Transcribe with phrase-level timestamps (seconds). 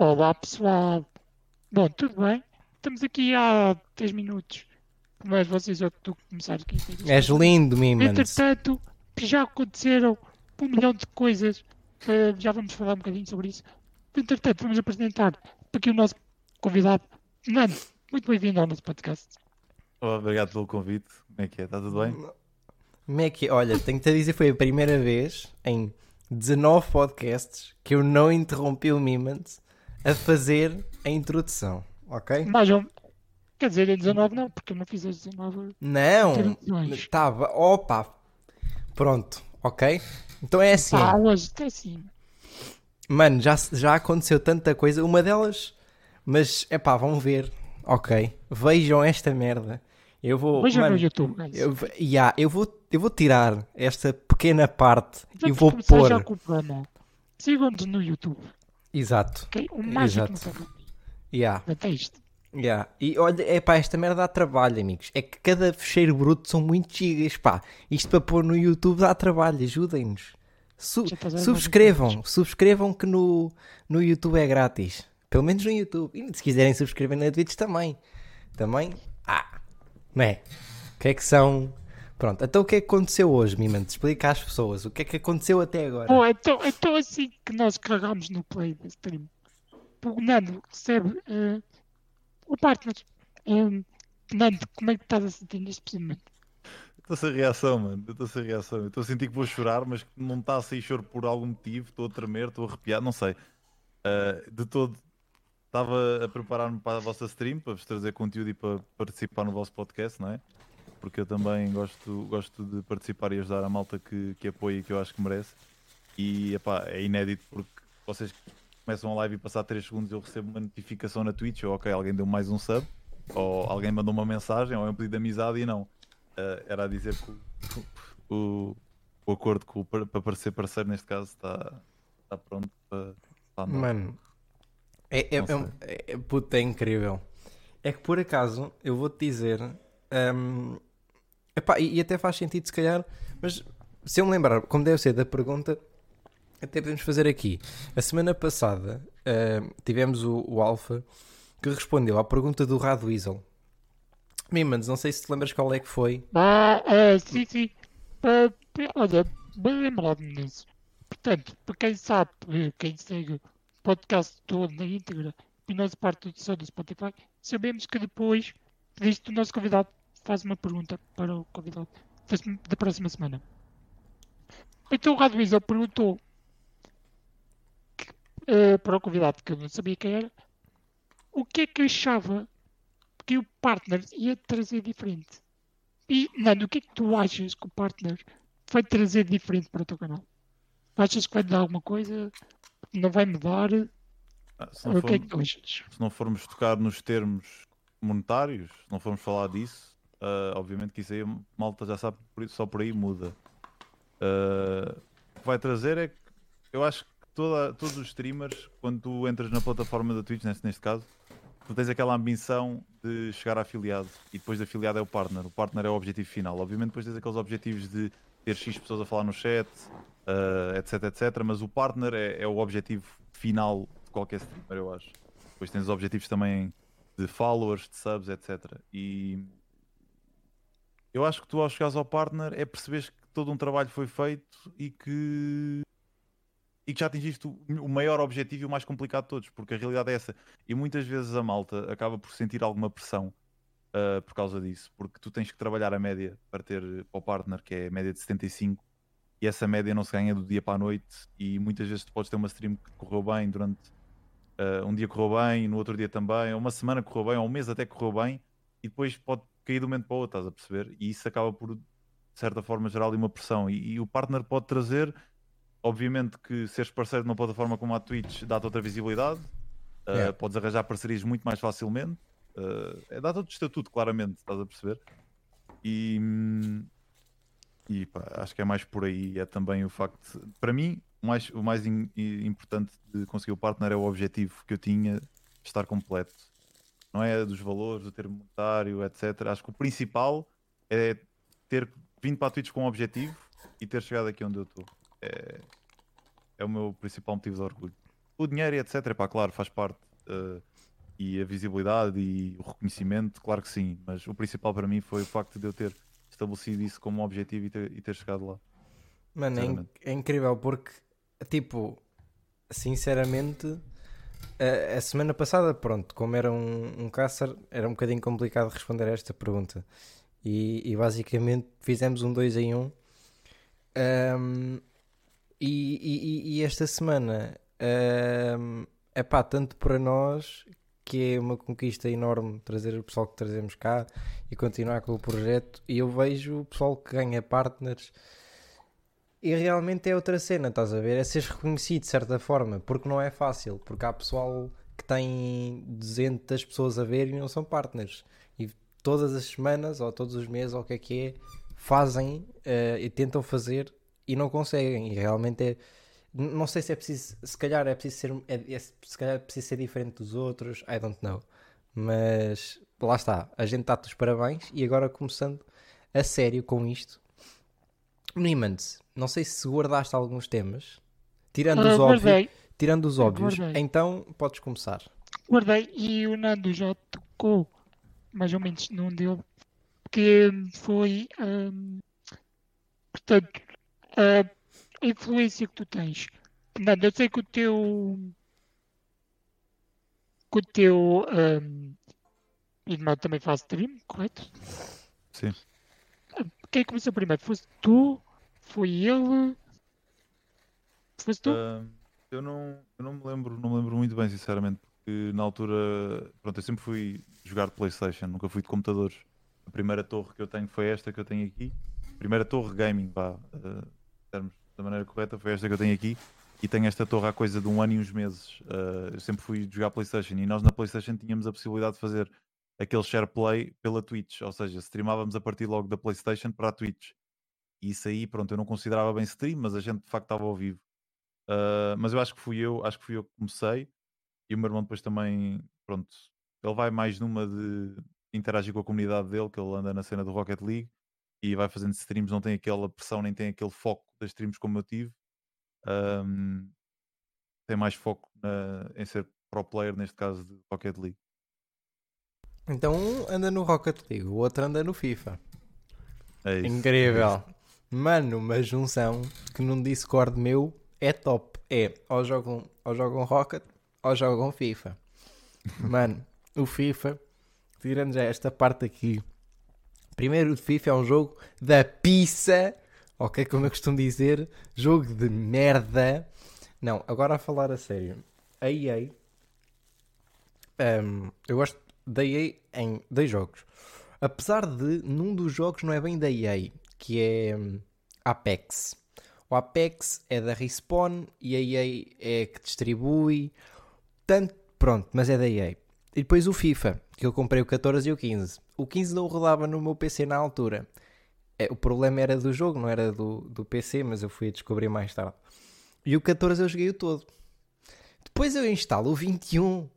[0.00, 1.04] Olá pessoal.
[1.72, 2.40] Bom, tudo bem?
[2.76, 4.64] Estamos aqui há 10 minutos.
[5.24, 6.76] Mas vocês é que tu começaram aqui.
[7.04, 8.10] És lindo, Mimans.
[8.10, 8.80] Entretanto,
[9.20, 10.16] já aconteceram
[10.62, 11.64] um milhão de coisas.
[11.98, 13.64] que já vamos falar um bocadinho sobre isso.
[14.16, 15.36] Entretanto, vamos apresentar
[15.72, 16.14] aqui o nosso
[16.60, 17.02] convidado.
[17.48, 17.74] Nando,
[18.12, 19.26] muito bem-vindo ao nosso podcast.
[20.00, 21.10] Obrigado pelo convite.
[21.26, 21.64] Como é que é?
[21.64, 22.12] Está tudo bem?
[23.04, 23.52] Como é que é?
[23.52, 25.92] Olha, tenho-te a dizer, foi a primeira vez em
[26.30, 29.60] 19 podcasts que eu não interrompi o Mimans
[30.04, 32.44] a fazer a introdução, ok?
[32.44, 32.84] Mais um.
[33.58, 35.74] Quer dizer, em 19 não, porque eu não fiz as 19.
[35.80, 36.56] Não,
[36.92, 38.06] estava, opa,
[38.94, 40.00] pronto, ok?
[40.42, 42.04] Então é assim, Pá, hoje até sim.
[43.08, 45.74] mano, já, já aconteceu tanta coisa, uma delas,
[46.24, 47.52] mas é pá, vão ver,
[47.84, 48.32] ok?
[48.48, 49.82] Vejam esta merda.
[50.22, 51.34] Eu vou, Vejam mano, no YouTube.
[51.34, 51.56] guys.
[51.56, 56.08] eu, yeah, eu, vou, eu vou tirar esta pequena parte e vou pôr.
[56.08, 56.82] já com o programa.
[57.38, 58.38] Sigam-nos no YouTube.
[58.98, 59.44] Exato.
[59.46, 59.66] ok?
[59.72, 60.40] O mágico Exato.
[60.50, 60.74] programa.
[61.34, 62.20] Yeah, Até isto.
[62.54, 62.88] yeah.
[63.00, 65.10] E olha, é pá, esta merda dá trabalho, amigos.
[65.14, 67.60] É que cada fecheiro bruto são muitos gigas, pá.
[67.90, 70.36] Isto para pôr no YouTube dá trabalho, ajudem-nos.
[70.76, 71.04] Su-
[71.42, 73.50] subscrevam, subscrevam que no,
[73.88, 75.04] no YouTube é grátis.
[75.28, 76.10] Pelo menos no YouTube.
[76.14, 77.98] E se quiserem subscrever na Twitch também.
[78.56, 78.94] Também.
[79.26, 79.58] Ah,
[80.14, 80.40] não é?
[80.96, 81.72] O que é que são.
[82.18, 83.90] Pronto, então o que é que aconteceu hoje, Mimante?
[83.90, 86.08] Explica às pessoas o que é que aconteceu até agora.
[86.08, 89.28] Bom, então, então assim que nós carregamos no play da stream,
[90.04, 91.62] o Nando recebe eh,
[92.46, 92.94] o partner.
[93.46, 93.84] Eh,
[94.34, 96.22] Nando, como é que estás a sentir neste precisamente?
[96.98, 98.04] Estou sem reação, mano.
[98.06, 98.78] Estou sem reação.
[98.80, 101.24] Eu Estou a sentir que vou chorar, mas que não está a sair choro por
[101.24, 101.88] algum motivo.
[101.88, 103.34] Estou a tremer, estou a arrepiar, não sei.
[104.04, 104.96] Ah, de todo,
[105.66, 109.52] estava a preparar-me para a vossa stream, para vos trazer conteúdo e para participar no
[109.52, 110.40] vosso podcast, não é?
[111.00, 114.82] Porque eu também gosto, gosto de participar e ajudar a malta que, que apoia e
[114.82, 115.54] que eu acho que merece.
[116.16, 117.70] E epá, é inédito porque
[118.06, 118.34] vocês
[118.84, 121.92] começam a live e passar 3 segundos eu recebo uma notificação na Twitch, ou ok,
[121.92, 122.86] alguém deu mais um sub,
[123.34, 125.86] ou alguém mandou uma mensagem, ou é um pedido de amizade e não.
[126.36, 127.30] Ah, era a dizer que
[128.30, 128.76] o, o,
[129.26, 131.80] o acordo com para parecer parceiro neste caso está,
[132.24, 133.14] está pronto para,
[133.54, 133.66] para.
[133.66, 134.18] Mano,
[135.10, 137.20] é, é, é, um- é, puta, é incrível.
[137.82, 139.60] É que por acaso, eu vou-te dizer,
[140.34, 140.78] hum,
[141.58, 143.04] epá, e, e até faz sentido se calhar,
[143.40, 143.62] mas
[144.04, 145.78] se eu me lembrar, como deve ser da pergunta,
[146.60, 147.58] até podemos fazer aqui.
[147.94, 151.04] A semana passada hum, tivemos o, o Alfa
[151.62, 153.44] que respondeu à pergunta do Radweasel.
[154.50, 156.24] Mimans, não sei se te lembras qual é que foi.
[156.34, 157.70] Ah, ah, sim, sim.
[158.22, 158.52] Ah,
[158.94, 159.26] olha,
[159.56, 160.66] bem lembrado-me disso.
[161.08, 163.40] Portanto, para quem sabe, eh, quem segue o
[163.82, 165.34] podcast todo na íntegra
[165.68, 168.54] e nossa parte do do Spotify, sabemos que depois
[169.00, 169.88] disto o nosso convidado
[170.28, 171.88] faz uma pergunta para o convidado
[172.68, 173.40] da- próxima semana.
[174.92, 176.20] Então o Radweasel perguntou
[177.96, 178.08] que,
[178.46, 180.32] eh, para o convidado, que eu não sabia quem era,
[181.32, 182.46] o que é que achava
[183.24, 185.40] que o partner ia trazer diferente.
[186.10, 188.22] E, Nando, o que é que tu achas que o partner
[188.70, 190.22] vai trazer diferente para o teu canal?
[190.94, 192.30] Achas que vai mudar alguma coisa?
[192.92, 193.70] Não vai mudar?
[194.58, 195.84] Ah, se, não O que é formos, que tu achas?
[195.90, 197.62] se não formos tocar nos termos
[198.00, 199.87] monetários, se não formos falar disso,
[200.20, 201.24] ah, obviamente que isso aí
[201.56, 202.16] malta já sabe,
[202.48, 203.32] só por aí muda.
[204.20, 204.94] Ah,
[205.36, 206.14] o que vai trazer é que
[206.72, 210.64] eu acho que toda- todos os streamers, quando tu entras na plataforma da Twitch, neste,
[210.64, 211.04] neste caso,
[211.66, 215.46] tu tens aquela ambição de chegar a afiliado e depois de afiliado é o partner.
[215.46, 216.58] O partner é o objetivo final.
[216.58, 218.10] Obviamente, depois tens aqueles objetivos de
[218.44, 219.68] ter X pessoas a falar no chat,
[220.26, 221.42] ah, etc, etc.
[221.44, 225.10] Mas o partner é, é o objetivo final de qualquer streamer, eu acho.
[225.52, 226.72] Depois tens os objetivos também
[227.16, 228.78] de followers, de subs, etc.
[228.92, 229.44] E
[231.12, 234.06] eu acho que tu, ao chegares ao partner, é perceberes que todo um trabalho foi
[234.06, 235.82] feito e que
[236.86, 239.76] e que já atingiste o maior objetivo e o mais complicado de todos, porque a
[239.76, 240.34] realidade é essa.
[240.66, 243.30] E muitas vezes a malta acaba por sentir alguma pressão
[243.92, 247.22] ah, por causa disso, porque tu tens que trabalhar a média para ter para o
[247.22, 248.84] partner, que é a média de 75,
[249.40, 252.12] e essa média não se ganha do dia para a noite, e muitas vezes tu
[252.12, 253.92] podes ter uma stream que correu bem durante
[254.58, 257.46] ah, um dia correu bem, no outro dia também, ou uma semana correu bem, ou
[257.46, 258.42] um mês até correu bem,
[258.82, 260.96] e depois pode cair de um momento para o outro, estás a perceber?
[260.98, 261.82] E isso acaba por, de
[262.34, 263.68] certa forma, gerar ali uma pressão.
[263.68, 265.14] E, e o partner pode trazer,
[265.82, 269.40] obviamente, que seres parceiro de uma plataforma como a Twitch dá-te outra visibilidade,
[270.06, 270.32] ah, Yeah.
[270.32, 272.18] podes arranjar parcerias muito mais facilmente,
[272.56, 274.98] ah, é dá-te outro estatuto, claramente, estás a perceber?
[275.84, 276.18] E,
[277.90, 279.38] e pá, acho que é mais por aí.
[279.38, 283.26] É também o facto, de- para mim, o mais, o mais im- i- importante de
[283.26, 285.20] conseguir o partner é o objetivo que eu tinha
[285.62, 286.34] estar completo.
[287.12, 289.46] Não é dos valores, do termo monetário, etc.
[289.48, 290.46] Acho que o principal
[290.90, 291.16] é
[291.68, 291.88] ter
[292.22, 293.34] vindo para a Twitch com um objetivo
[293.80, 294.84] e ter chegado aqui onde eu estou.
[295.22, 295.60] É,
[296.58, 297.94] é o meu principal motivo de orgulho.
[298.36, 299.14] o dinheiro e etc.
[299.14, 299.98] Pá, claro, faz parte.
[300.26, 300.60] eh,
[301.20, 303.98] e a visibilidade e o reconhecimento, claro que sim.
[304.06, 305.96] Mas o principal para mim foi o facto de eu ter
[306.30, 308.60] estabelecido isso como objetivo e ter, e ter chegado lá.
[309.34, 309.90] Mano, é, in- Sinceramente.
[310.04, 310.92] é incrível porque,
[311.50, 312.00] tipo,
[312.70, 313.80] sinceramente,
[314.58, 317.10] a, a semana passada, pronto, como era um, um
[317.70, 319.84] era um bocadinho complicado responder a esta pergunta.
[320.44, 322.78] E, e basicamente fizemos um 2 em 1.
[322.78, 322.90] Um,
[323.96, 324.80] Ahm,
[325.60, 325.96] e,
[326.56, 327.58] e- e- esta semana,
[329.14, 330.64] é pá, tanto para nós,
[331.04, 334.06] que é uma conquista enorme trazer o pessoal que trazemos cá
[334.50, 338.12] e continuar com o projeto, e eu vejo o pessoal que ganha partners.
[339.40, 341.16] E realmente é outra cena, estás a ver?
[341.16, 345.84] É seres reconhecido de certa forma, porque não é fácil, porque há pessoal que tem
[345.86, 348.24] 200 pessoas a ver e não são partners.
[348.58, 348.68] E
[349.02, 351.34] todas as semanas, ou todos os meses, ou o que é que é,
[351.76, 353.94] fazem eh, e tentam fazer
[354.26, 355.12] e não conseguem.
[355.12, 355.76] E realmente é.
[356.34, 359.38] Não sei se é preciso, se calhar é preciso ser, é, é- se calhar é
[359.38, 361.40] preciso ser diferente dos outros, I don't know.
[361.94, 365.64] Mas lá está, a gente dá-te os parabéns e agora começando
[366.14, 367.20] a sério com isto.
[368.36, 371.00] Nimans, não sei se guardaste alguns temas,
[371.52, 373.82] tirando Ah, os óbvios, guardei, tirando os óbvios, guardei.
[373.82, 375.02] então podes começar.
[375.48, 377.66] guardei e o Nando já tocou
[378.32, 379.42] mais ou menos num dele,
[380.10, 381.98] que foi, hum,
[383.12, 383.48] portanto,
[384.16, 386.26] a influência que tu tens.
[386.78, 388.18] Nando, eu sei que o teu,
[390.52, 391.94] que o teu hum,
[392.86, 394.50] irmão também faz stream, correto?
[395.32, 395.52] Sim.
[396.70, 397.42] Quem começou primeiro?
[397.42, 398.20] Foste tu?
[398.60, 399.56] Foi ele?
[401.18, 401.50] Foste tu?
[401.50, 401.82] Ah,
[402.30, 406.30] eu, não, eu não me lembro, não me lembro muito bem, sinceramente, porque na altura,
[406.42, 409.16] pronto, eu sempre fui jogar de Playstation, nunca fui de computadores.
[409.66, 411.72] A primeira torre que eu tenho foi esta que eu tenho aqui.
[412.18, 416.16] Primeira torre gaming, vá, em termos da maneira correta, foi esta que eu tenho aqui.
[416.62, 418.60] E tenho esta torre há coisa de um ano e uns meses.
[418.68, 422.30] Ah, eu sempre fui jogar Playstation e nós na Playstation tínhamos a possibilidade de fazer
[422.78, 426.72] aquele share play pela Twitch, ou seja, streamávamos a partir logo da Playstation para a
[426.72, 427.12] Twitch.
[427.82, 430.44] E isso aí, pronto, eu não considerava bem stream, mas a gente de facto estava
[430.44, 430.80] ao vivo.
[431.48, 433.88] Uh, mas eu acho que fui eu, acho que fui eu que comecei
[434.50, 436.08] e o meu irmão depois também, pronto,
[436.62, 437.96] ele vai mais numa de
[438.34, 440.90] interagir com a comunidade dele, que ele anda na cena do Rocket League
[441.42, 444.78] e vai fazendo streams, não tem aquela pressão nem tem aquele foco das streams como
[444.78, 445.12] eu tive.
[445.86, 446.70] Um,
[447.66, 451.18] tem mais foco na- em ser pro player, neste caso de Rocket League.
[452.68, 455.40] Então um anda no Rocket League, o outro anda no FIFA.
[456.44, 456.66] É isso.
[456.66, 457.42] Incrível.
[457.90, 459.22] Mano, uma junção
[459.54, 461.58] que num Discord meu é top.
[461.70, 463.62] É, ou jogam, ou jogam Rocket,
[464.02, 464.96] ou jogam FIFA.
[465.80, 466.24] Mano,
[466.56, 467.18] o FIFA,
[467.80, 469.22] tirando já esta parte aqui.
[470.16, 472.74] Primeiro, o FIFA é um jogo da pizza.
[473.18, 476.28] Ok, como eu costumo dizer, jogo de merda.
[476.80, 478.22] Não, agora a falar a sério.
[478.60, 479.10] A EA,
[480.80, 483.64] um, eu gosto da EA em dois jogos.
[484.20, 487.80] Apesar de num dos jogos não é bem da EA, que é hum,
[488.24, 488.96] Apex.
[489.50, 493.52] O Apex é da Respawn e a EA é que distribui.
[494.26, 495.70] Tanto, pronto, mas é da EA.
[496.16, 498.58] E depois o FIFA, que eu comprei o 14 e o 15.
[498.76, 500.88] O 15 não rodava no meu PC na altura.
[501.58, 504.50] É, o problema era do jogo, não era do, do PC, mas eu fui a
[504.50, 505.34] descobrir mais tarde.
[506.04, 507.26] E o 14 eu joguei o todo.
[508.24, 509.88] Depois eu instalo o 21.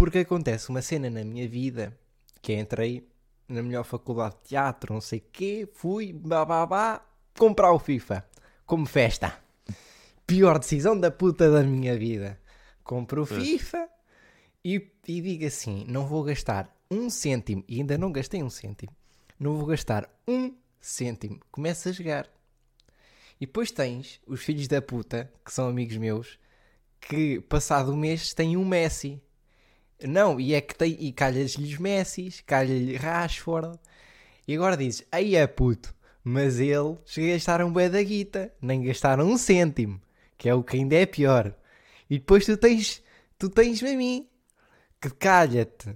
[0.00, 1.94] Porque acontece uma cena na minha vida
[2.40, 3.06] que entrei
[3.46, 7.04] na melhor faculdade de teatro, não sei o quê, fui, babá,
[7.36, 8.24] comprar o FIFA.
[8.64, 9.38] Como festa.
[10.26, 12.40] Pior decisão da puta da minha vida.
[12.82, 13.26] Compro o.
[13.26, 13.90] FIFA
[14.64, 18.96] e, e digo assim: não vou gastar um cêntimo, e ainda não gastei um cêntimo,
[19.38, 21.38] não vou gastar um cêntimo.
[21.52, 22.26] Começa a jogar.
[23.38, 26.38] E depois tens os filhos da puta, que são amigos meus,
[26.98, 29.20] que passado um mês têm um Messi.
[30.06, 33.78] Não, e é que tem, e calhas-lhes Messis, calha-lhe Rashford,
[34.48, 38.52] e agora dizes, aí é puto, mas ele chega a gastar um bué da guita,
[38.60, 40.00] nem gastaram um cêntimo,
[40.38, 41.54] que é o que ainda é pior.
[42.08, 43.02] E depois tu tens,
[43.38, 44.26] tu tens a mim,
[45.00, 45.90] que calha-te,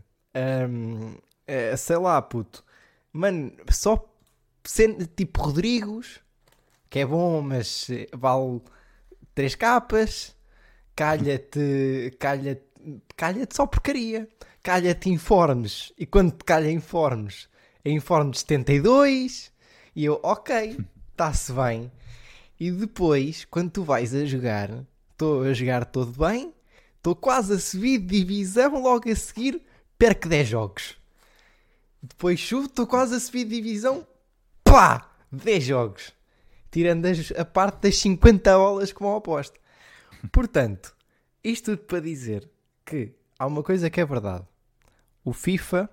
[0.68, 2.64] hum, eh, sei lá, puto,
[3.12, 4.04] mano, só
[4.64, 6.20] sendo tipo Rodrigos,
[6.88, 8.60] que é bom, mas vale
[9.34, 10.36] 3 capas,
[10.94, 12.62] calha-te, calha-te,
[13.16, 14.28] calha-te só porcaria,
[14.62, 17.48] calha-te informes, e quando te calha informes,
[17.84, 19.52] é informe 72,
[19.94, 20.78] e eu, ok,
[21.12, 21.90] está-se bem.
[22.58, 24.70] E depois, quando tu vais a jogar,
[25.10, 26.54] estou a jogar todo bem,
[26.96, 29.60] estou quase a subir de divisão, logo a seguir,
[29.98, 30.96] perco 10 jogos.
[32.02, 34.06] Depois chuto, estou quase a subir de divisão,
[34.62, 36.12] pá, 10 jogos.
[36.70, 39.58] Tirando as- a parte das 50 bolas como aposto.
[40.32, 40.94] Portanto,
[41.42, 42.50] isto tudo para dizer
[42.84, 44.44] que há uma coisa que é verdade.
[45.24, 45.88] O FIFA,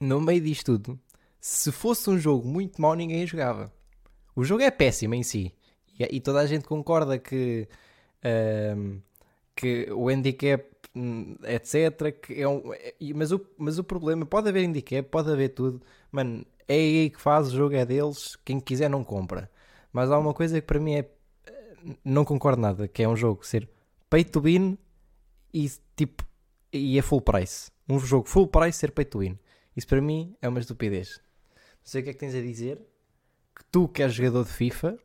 [0.00, 0.98] no meio disto tudo,
[1.40, 3.72] se fosse um jogo muito mau, ninguém jogava.
[4.34, 5.54] O jogo é péssimo em si.
[5.98, 7.68] E, e toda a gente concorda que,
[8.22, 8.98] ahm,
[9.54, 12.12] que o handicap, hum, etc.
[12.20, 15.80] Que é um, é- mas, o, mas o problema, pode haver handicap, pode haver tudo.
[16.10, 18.36] Mano, é aí que faz, o jogo é deles.
[18.44, 19.50] Quem quiser não compra.
[19.92, 21.08] Mas há uma coisa que para mim é.
[22.04, 23.68] Não concordo nada, que é um jogo ser
[24.08, 24.78] pay to win
[25.54, 26.26] e tipo.
[26.72, 27.70] E é full price.
[27.88, 29.38] Um jogo full price ser pay to win.
[29.76, 31.20] Isso para mim é uma estupidez.
[31.54, 32.78] Não sei o que é que tens a dizer.
[33.56, 34.98] Que tu que és jogador de FIFA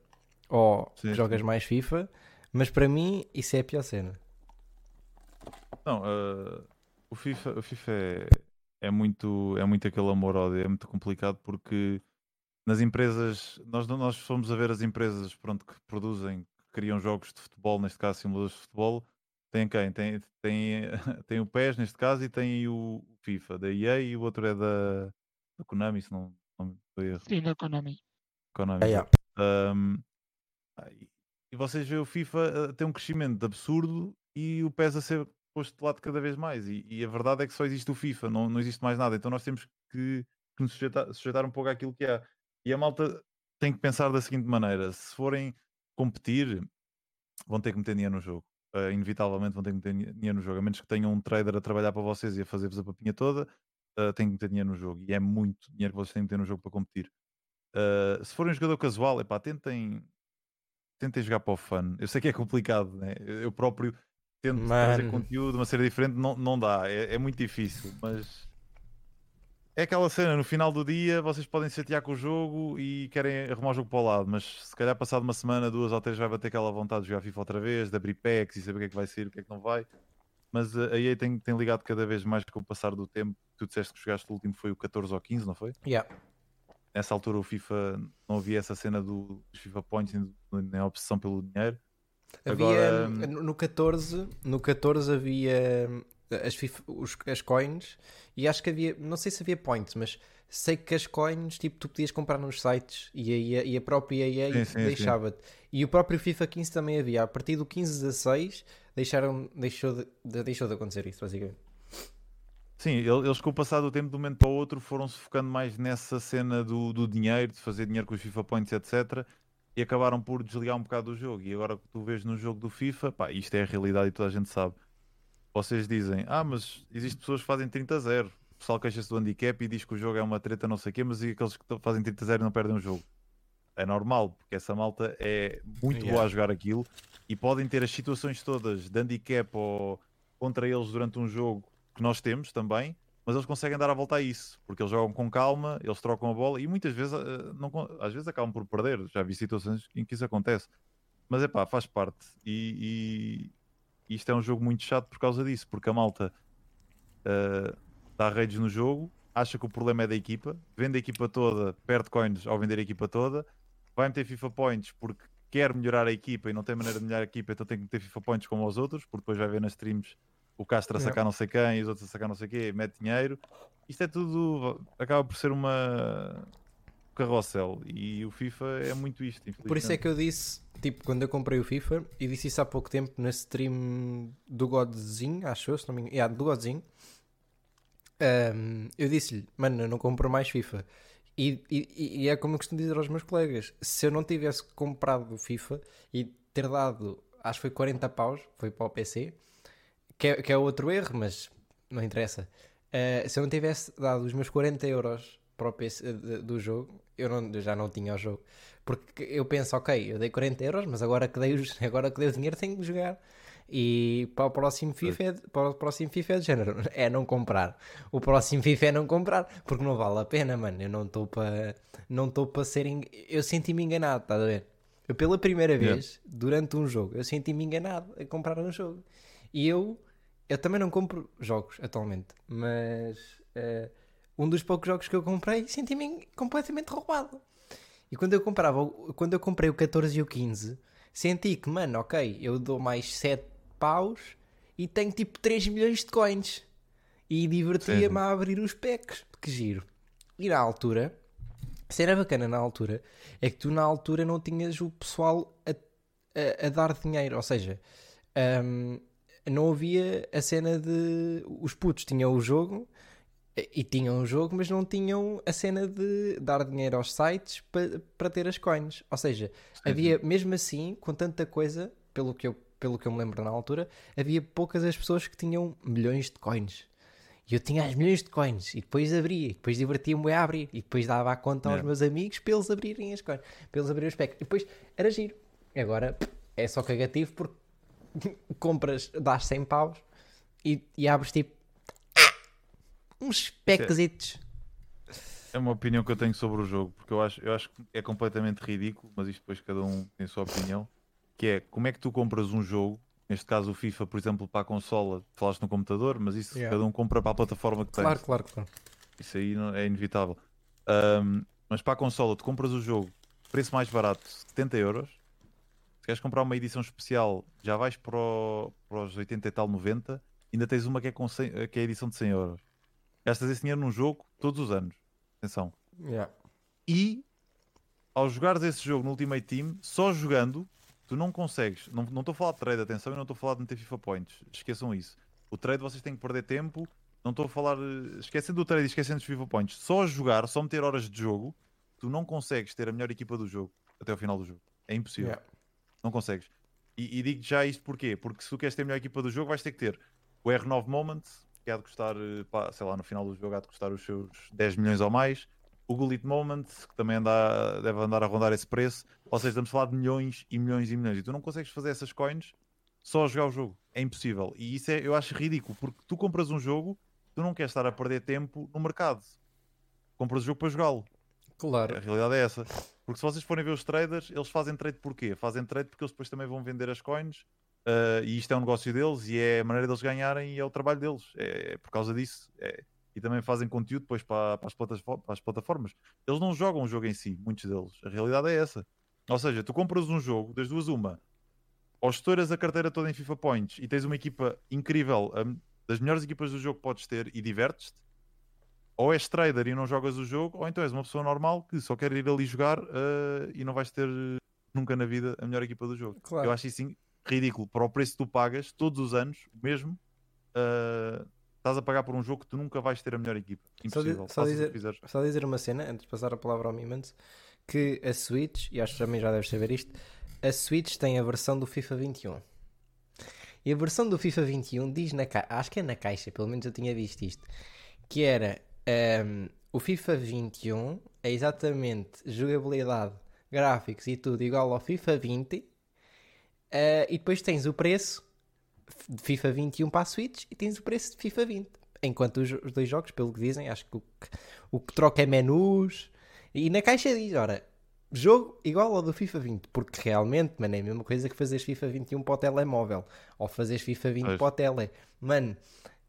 [0.50, 2.10] ou Sim, jogas mais FIFA,
[2.52, 4.20] mas para mim isso é a pior cena.
[5.86, 6.64] Não, eh,
[7.10, 8.30] o FIFA, o FIFA é,
[8.82, 12.02] é muito, é muito aquele amor-ódio, é muito complicado porque
[12.66, 17.34] nas empresas, nós, nós fomos a ver as empresas pronto, que produzem, que criam jogos
[17.34, 19.06] de futebol, neste caso simuladores de futebol,
[19.52, 19.92] tem quem?
[19.92, 20.82] Tem, tem,
[21.28, 24.56] tem o PES neste caso e tem o FIFA da EA e o outro é
[24.56, 25.06] da,
[25.58, 27.24] da Konami, se não, não foi erro.
[27.28, 27.98] Sim, na Konami.
[28.56, 28.84] Konami.
[28.84, 29.10] Ah, yeah.
[29.38, 30.02] Um,
[30.78, 31.10] ah, e-
[31.52, 35.28] e vocês veem o FIFA a ter um crescimento absurdo e o PES a ser
[35.54, 36.68] posto de lado cada vez mais.
[36.68, 39.16] E, e a verdade é que só existe o FIFA, não, não existe mais nada.
[39.16, 40.24] Então nós temos que,
[40.56, 42.24] que nos sujeitar, sujeitar um pouco àquilo que há.
[42.66, 43.24] E a malta
[43.60, 45.56] tem que pensar da seguinte maneira: se forem
[45.98, 46.62] competir,
[47.48, 48.46] vão ter que meter dinheiro no jogo.
[48.74, 51.20] Ah, inevitavelmente vão ter que meter dinhe- dinheiro no jogo, a menos que tenham um
[51.22, 53.48] trader a trabalhar para vocês e a fazer-vos a papinha toda,
[53.98, 55.04] ah, têm que meter dinheiro no jogo.
[55.08, 57.12] E é muito dinheiro que vocês têm que meter no jogo para competir.
[57.76, 60.04] Uh, se forem um jogador casual, epá, tentem,
[61.00, 61.96] tentem jogar para o fun.
[62.00, 63.14] Eu sei que é complicado, né?
[63.20, 63.96] Eu próprio
[64.42, 65.12] tento trazer Mano.
[65.12, 68.49] conteúdo, uma série diferente, não, não dá, é, é muito difícil, mas
[69.80, 73.50] é aquela cena, no final do dia vocês podem chatear com o jogo e querem
[73.50, 76.18] arrumar o jogo para o lado, mas se calhar passado uma semana, duas ou três,
[76.18, 78.80] vai bater aquela vontade de jogar FIFA outra vez, de abrir packs e saber o
[78.80, 79.88] que é que vai sair, o que é que não vai.
[80.52, 83.34] Mas uh, a EA tem, tem ligado cada vez mais com o passar do tempo.
[83.56, 85.72] Tu disseste que jogaste o último foi o 14 ou 15, não foi?
[85.88, 86.10] Yeah.
[86.94, 90.14] nessa altura o FIFA não havia essa cena do, dos FIFA Points
[90.52, 91.78] nem, a obsessão pelo dinheiro.
[92.44, 97.98] Havia Agora, no no 14, no 14 havia hum, as, FIFA, os- as coins
[98.36, 101.78] e acho que havia, não sei se havia points, mas sei que as coins tipo
[101.78, 104.50] tu podias comprar nos sites e a, e a própria EA
[104.86, 105.38] deixava-te.
[105.72, 107.24] E o próprio FIFA 15 também havia.
[107.24, 111.58] A partir do 15 16 deixaram, deixou, de, de- deixou de acontecer isso, basicamente.
[112.78, 115.18] Sim, ele- eles com o passar do tempo, de um momento para o outro, foram-se
[115.18, 119.26] focando mais nessa cena do, do dinheiro, de fazer dinheiro com os FIFA Points, etc.
[119.76, 121.44] E acabaram por desligar um bocado do jogo.
[121.44, 124.12] E agora que tu vês no jogo do FIFA, pá, isto é a realidade e
[124.12, 124.74] toda a gente sabe.
[125.54, 128.28] Vocês dizem, ah, mas existem pessoas que fazem 30-0.
[128.28, 130.90] O pessoal queixa-se do handicap e diz que o jogo é uma treta, não sei
[130.92, 133.04] o quê, mas e aqueles que fazem 30-0 e não perdem o jogo?
[133.76, 136.12] É normal, porque essa malta é muito Yeah.
[136.12, 136.86] boa a jogar aquilo
[137.28, 140.00] e podem ter as situações todas de handicap ou
[140.38, 141.64] contra eles durante um jogo
[141.96, 145.14] que nós temos também, mas eles conseguem dar a volta a isso, porque eles jogam
[145.14, 148.66] com calma, eles trocam a bola e muitas vezes, eh, não, às vezes acabam por
[148.66, 149.08] perder.
[149.08, 150.68] Já vi situações em que isso acontece,
[151.30, 152.28] mas é pá, faz parte.
[152.46, 153.52] E
[154.10, 156.34] isto é um jogo muito chato por causa disso, porque a malta
[157.26, 157.76] eh,
[158.18, 161.74] dá raids no jogo, acha que o problema é da equipa, vende a equipa toda,
[161.86, 163.46] perde coins ao vender a equipa toda,
[163.96, 167.22] vai meter FIFA Points porque quer melhorar a equipa e não tem maneira de melhorar
[167.22, 169.62] a equipa, então tem que meter FIFA Points como aos outros, porque depois vai ver
[169.62, 170.16] nas streams
[170.58, 172.72] o Castro a sacar não sei quem e os outros a sacar não sei quê,
[172.74, 173.40] mete dinheiro.
[173.88, 176.46] Isto é tudo, acaba por ser uma
[177.16, 181.24] carrossel e o FIFA é muito isto, Por isso é que eu disse, tipo, quando
[181.24, 185.72] eu comprei o FIFA, e disse isso há pouco tempo na stream do Godzinho, acho
[185.72, 186.84] eu, se não me engano, yeah, do Godzinho,
[188.20, 190.86] Ahm, eu disse-lhe, mano, eu não compro mais FIFA.
[191.38, 194.64] E, e- e é como eu costumo dizer aos meus colegas: se eu não tivesse
[194.76, 195.80] comprado o FIFA
[196.14, 199.34] e ter dado, acho que foi 40 paus, foi para o PC,
[200.18, 201.50] que é, que é outro erro, mas
[201.90, 202.48] não interessa.
[202.92, 207.02] Ah, se eu não tivesse dado os meus 40 euros para o PC do jogo,
[207.18, 208.42] eu, não- eu já não tinha o jogo.
[208.90, 212.20] Porque eu penso, ok, eu dei 40 euros, mas agora que dei, os- agora que
[212.20, 213.20] dei o dinheiro tenho que jogar.
[213.72, 217.08] E para o próximo FIFA é, de- para o próximo FIFA é de género, é
[217.08, 217.78] não comprar.
[218.12, 220.82] O próximo FIFA é não comprar, porque não vale a pena, mano.
[220.82, 221.76] Eu não estou para
[222.10, 224.66] não estou para ser eng- eu senti-me enganado, estás a ver?
[225.08, 225.94] Eu pela primeira Yeah.
[225.96, 229.04] vez, durante um jogo, eu senti-me enganado a comprar um jogo.
[229.54, 230.00] E eu
[230.50, 233.18] eu também não compro jogos atualmente, mas
[233.54, 233.92] eh,
[234.36, 237.40] um dos poucos jogos que eu comprei senti-me completamente roubado.
[238.12, 238.86] E quando eu comprava,
[239.16, 240.80] quando eu comprei o 14 e o 15,
[241.14, 243.44] senti que, mano, ok, eu dou mais 7
[243.78, 244.20] paus
[244.78, 246.64] e tenho tipo 3 milhões de coins.
[247.30, 249.24] E divertia-me a abrir os packs.
[249.40, 249.84] Que giro.
[250.38, 251.16] E na altura,
[251.88, 253.04] se era bacana na altura,
[253.40, 257.36] é que tu na altura não tinhas o pessoal a, a- a dar dinheiro.
[257.36, 257.80] Ou seja,
[258.36, 258.98] ahm,
[259.48, 261.44] não havia a cena de.
[261.62, 262.88] Os putos tinham o jogo
[263.74, 268.00] e tinham o jogo, mas não tinham a cena de dar dinheiro aos sites pa-
[268.18, 269.04] para ter as coins.
[269.10, 269.52] Ou seja,
[269.86, 273.50] havia, mesmo assim, com tanta coisa, pelo que, eu, pelo que eu me lembro na
[273.50, 273.88] altura,
[274.18, 276.86] havia poucas as pessoas que tinham milhões de coins.
[277.50, 280.70] E eu tinha as milhões de coins e depois abria, e depois divertia-me a abrir,
[280.72, 281.86] e depois dava a conta aos Yeah.
[281.88, 283.40] meus amigos para eles abrirem as coins,
[283.72, 284.36] para eles abrirem os packs.
[284.36, 285.36] E depois era giro.
[285.76, 286.16] Agora
[286.56, 287.56] é só cagativo porque
[288.60, 289.98] compras, dás 100 paus
[290.64, 291.52] e, e abres tipo
[293.22, 294.38] uns packzitos.
[295.52, 297.76] É uma opinião que eu tenho sobre o jogo, porque eu acho, eu acho que
[297.94, 300.88] é completamente ridículo, mas isto depois cada um tem a sua opinião.
[301.38, 304.48] Que é como é que tu compras um jogo, neste caso o FIFA, por exemplo,
[304.48, 306.76] para a consola, falaste no computador, mas isso Yeah.
[306.76, 308.04] cada um compra para a plataforma que tem.
[308.04, 308.70] Claro, claro, claro.
[309.20, 310.38] Isso aí não- é inevitável.
[310.88, 313.10] Ahm, mas para a consola, tu compras o jogo,
[313.52, 315.10] preço mais barato, 70 euros.
[316.02, 319.68] Se queres comprar uma edição especial, já vais para, o- para os 80 e tal,
[319.68, 320.22] 90.
[320.54, 322.62] Ainda tens uma que é, com 100 que é a edição de 100 euros.
[323.26, 324.96] Gastas esse dinheiro num jogo todos os anos.
[325.38, 325.72] Atenção.
[326.02, 326.32] Yeah.
[326.88, 327.24] E
[328.14, 330.68] ao jogares esse jogo no Ultimate Team, só jogando,
[331.06, 331.88] tu não consegues.
[331.90, 333.98] Não estou a falar de trade, atenção, e não estou a falar de meter FIFA
[333.98, 334.44] Points.
[334.52, 335.18] Esqueçam isso.
[335.50, 336.88] O trade vocês têm que perder tempo.
[337.24, 337.78] Não estou a falar.
[337.78, 339.78] eh, Esquecendo do trade e esquecendo dos FIFA Points.
[339.80, 341.56] Só jogar, só meter horas de jogo,
[341.98, 344.62] tu não consegues ter a melhor equipa do jogo até ao final do jogo.
[344.88, 345.32] É impossível.
[345.32, 345.46] Yeah.
[346.02, 346.50] Não consegues.
[346.98, 348.16] E, e digo já isto porquê?
[348.16, 350.00] Porque se tu queres ter a melhor equipa do jogo, vais ter que ter
[350.44, 351.22] o R9 Moment,
[351.70, 353.92] que há de custar, eh, pá, sei lá, no final do jogo há de custar
[353.92, 355.48] os seus 10 milhões ou mais.
[355.88, 359.06] O Gullit Moment, que também anda, deve andar a rondar esse preço.
[359.26, 361.20] Ou seja, estamos a falar de milhões e milhões e milhões.
[361.20, 362.54] E tu não consegues fazer essas coins
[363.04, 363.78] só a jogar o jogo.
[363.94, 364.52] É impossível.
[364.58, 366.98] E isso é, eu acho ridículo, porque tu compras um jogo,
[367.36, 369.22] tu não queres estar a perder tempo no mercado.
[370.18, 371.06] Compras o jogo para jogá-lo.
[371.50, 372.00] A Claro.
[372.00, 372.66] realidade é essa.
[373.06, 375.36] Porque se vocês forem ver os traders, eles fazem trade porquê?
[375.36, 377.46] Fazem trade porque eles depois também vão vender as coins
[377.90, 380.64] ah, e isto é um negócio deles e é a maneira deles ganharem e é
[380.64, 381.24] o trabalho deles.
[381.38, 382.50] É, é por causa disso.
[382.60, 382.84] É-
[383.16, 385.94] E também fazem conteúdo depois para, para as para as plataformas.
[386.28, 387.94] Eles não jogam o jogo em si, muitos deles.
[388.06, 388.86] A realidade é essa.
[389.30, 391.20] Ou seja, tu compras um jogo, das duas uma,
[392.00, 395.44] ou estouras a carteira toda em FIFA Points e tens uma equipa incrível, a-
[395.88, 397.98] das melhores equipas do jogo que podes ter e divertes-te,
[398.96, 401.80] ou és trader e não jogas o jogo, ou então és uma pessoa normal que
[401.82, 404.08] só quer ir ali jogar eh, e não vais ter
[404.74, 406.20] nunca na vida a melhor equipa do jogo.
[406.22, 406.48] Claro.
[406.48, 406.82] Eu acho isso
[407.26, 407.68] ridículo.
[407.68, 409.98] Para o preço que tu pagas todos os anos, mesmo,
[410.56, 411.26] eh,
[411.58, 413.64] estás a pagar por um jogo que tu nunca vais ter a melhor equipa.
[413.68, 414.28] Só Impossível.
[414.30, 415.00] só o dizer-.
[415.06, 417.14] Só dizer uma cena, antes de passar a palavra ao Mimans,
[417.68, 419.92] que a Switch, e acho que também já deves saber isto,
[420.42, 422.42] a Switch tem a versão do FIFA 21.
[423.66, 426.48] E a versão do FIFA 21 diz na caixa, acho que é na caixa, pelo
[426.48, 427.46] menos eu tinha visto isto,
[428.08, 433.14] que era ehm, o FIFA 21 é exatamente jogabilidade,
[433.52, 435.69] gráficos e tudo igual ao FIFA 20,
[436.72, 438.24] eh, e depois tens o preço
[439.08, 441.70] de FIFA 21 para a Switch e tens o preço de FIFA 20.
[442.02, 444.28] Enquanto os, os dois jogos, pelo que dizem, acho que o que,
[444.72, 446.10] o que troca é menus.
[446.54, 447.64] E na caixa diz, ora,
[448.12, 449.68] jogo igual ao do FIFA 20.
[449.70, 453.06] Porque realmente, mano, é a mesma coisa que fazeres FIFA 21 para o telemóvel.
[453.38, 454.38] Ou fazeres FIFA 20 Pois.
[454.38, 454.90] para o tele.
[455.20, 455.58] Mano,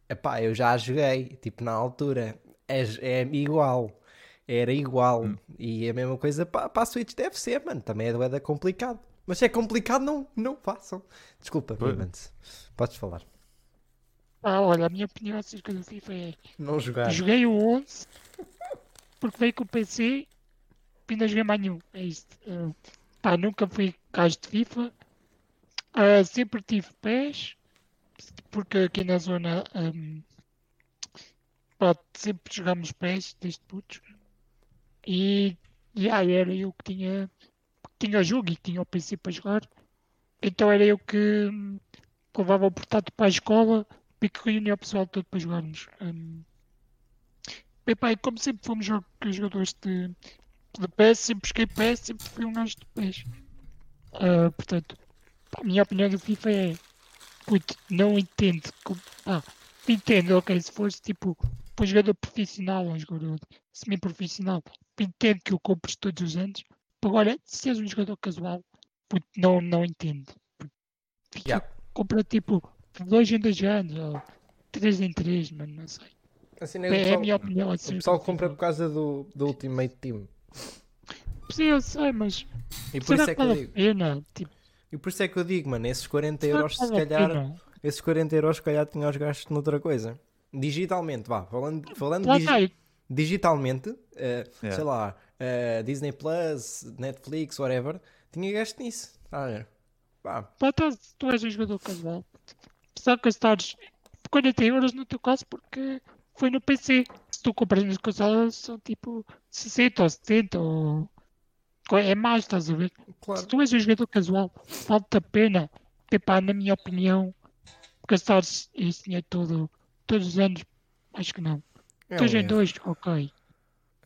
[0.09, 2.39] epá, eu já joguei, tipo, na altura.
[2.69, 3.91] É, é igual.
[4.47, 5.25] Era igual.
[5.59, 7.81] E a mesma coisa para, para a Switch deve ser, mano.
[7.81, 9.01] Também é doeda complicado.
[9.27, 11.03] Mas se é complicado, não, não façam.
[11.39, 11.77] Desculpa.
[11.81, 12.33] Mimans.
[12.77, 13.23] Podes falar.
[14.43, 16.35] Ah, olha, a minha opinião acerca do FIFA é.
[16.59, 17.11] Não jogar.
[17.11, 18.07] Joguei o 11
[19.21, 20.29] porque veio com o PC e
[21.11, 21.79] ainda joguei mais nenhum.
[21.93, 22.37] É isto.
[22.47, 22.75] Uh,
[23.21, 24.93] pá, nunca fui caso de FIFA.
[25.93, 27.57] Ah, sempre tive pés
[28.51, 30.23] porque aqui na zona um,
[31.79, 34.01] pá, sempre jogamos pés desde putos.
[35.07, 35.57] E,
[35.95, 37.31] e aí era eu que tinha,
[38.01, 39.63] tinha jogo e tinha o PC para jogar.
[40.43, 41.79] Então era eu que, hum,
[42.37, 43.87] levava o portátil para a escola
[44.23, 45.87] e que reunia o pessoal todo para jogarmos.
[46.01, 46.43] hum.
[47.87, 52.77] E como sempre fomos jo- jogadores de, de sempre busquei PES, sempre fui um gajo
[52.77, 53.25] de PES.
[54.13, 54.97] Ah, portanto,
[55.59, 56.79] a minha opinião do FIFA é
[57.47, 59.43] puto, não entendo como, ah,
[59.89, 61.37] entendo, ok, se fosse tipo
[61.81, 63.39] um jogador profissional ou um jogador
[63.73, 64.63] semi-profissional,
[65.01, 66.63] entendo que o compres todos os anos.
[67.03, 68.63] Agora, se és um jogador casual,
[69.37, 70.33] não, não entendo.
[71.33, 71.67] Fica, Yeah.
[71.95, 72.63] compra tipo
[73.07, 74.23] dois em dois anos ou
[74.71, 76.09] três em três, mano, não sei.
[76.61, 77.69] Assim, né, É, o a pessoal, minha opinião.
[77.69, 78.55] o acerca pessoal compra FIFA.
[78.55, 80.29] por causa do, do Ultimate Team.
[81.51, 82.47] Sim, eu sei, mas
[82.93, 83.73] E por será isso é que que eu digo.
[83.73, 84.25] pena?
[84.35, 84.51] Tipo,
[84.93, 87.29] E por isso é que eu digo, mano, esses 40 será euros se calhar.
[87.31, 87.55] pena?
[87.83, 90.21] Esses 40 euros se calhar tinha os gastos noutra coisa.
[90.53, 92.75] Digitalmente, vá, falando, falando digi-
[93.09, 94.77] digitalmente, eh, Yeah.
[94.77, 98.01] sei lá, eh, Disney Plus, Netflix, whatever,
[98.31, 99.19] tinha gasto nisso.
[99.31, 99.67] Tá a ver?
[100.23, 102.25] Pá, Pá, tá, se tu és um jogador casual,
[102.99, 103.75] só gastares
[104.31, 106.01] 40 euros no teu caso porque
[106.37, 107.05] foi no PC.
[107.31, 111.11] Se tu compras nas consolas são tipo 60 ou 70 ou...
[111.93, 112.93] É mais, estás a ver?
[113.21, 113.41] claro.
[113.41, 114.53] Se tu és um jogador casual,
[114.87, 115.71] vale-te a pena,
[116.13, 117.35] epá, na minha opinião,
[118.07, 119.69] gastares esse dinheiro todo,
[120.07, 120.65] todos os anos,
[121.15, 121.61] acho que não.
[122.09, 123.33] É Dois em dois, ok.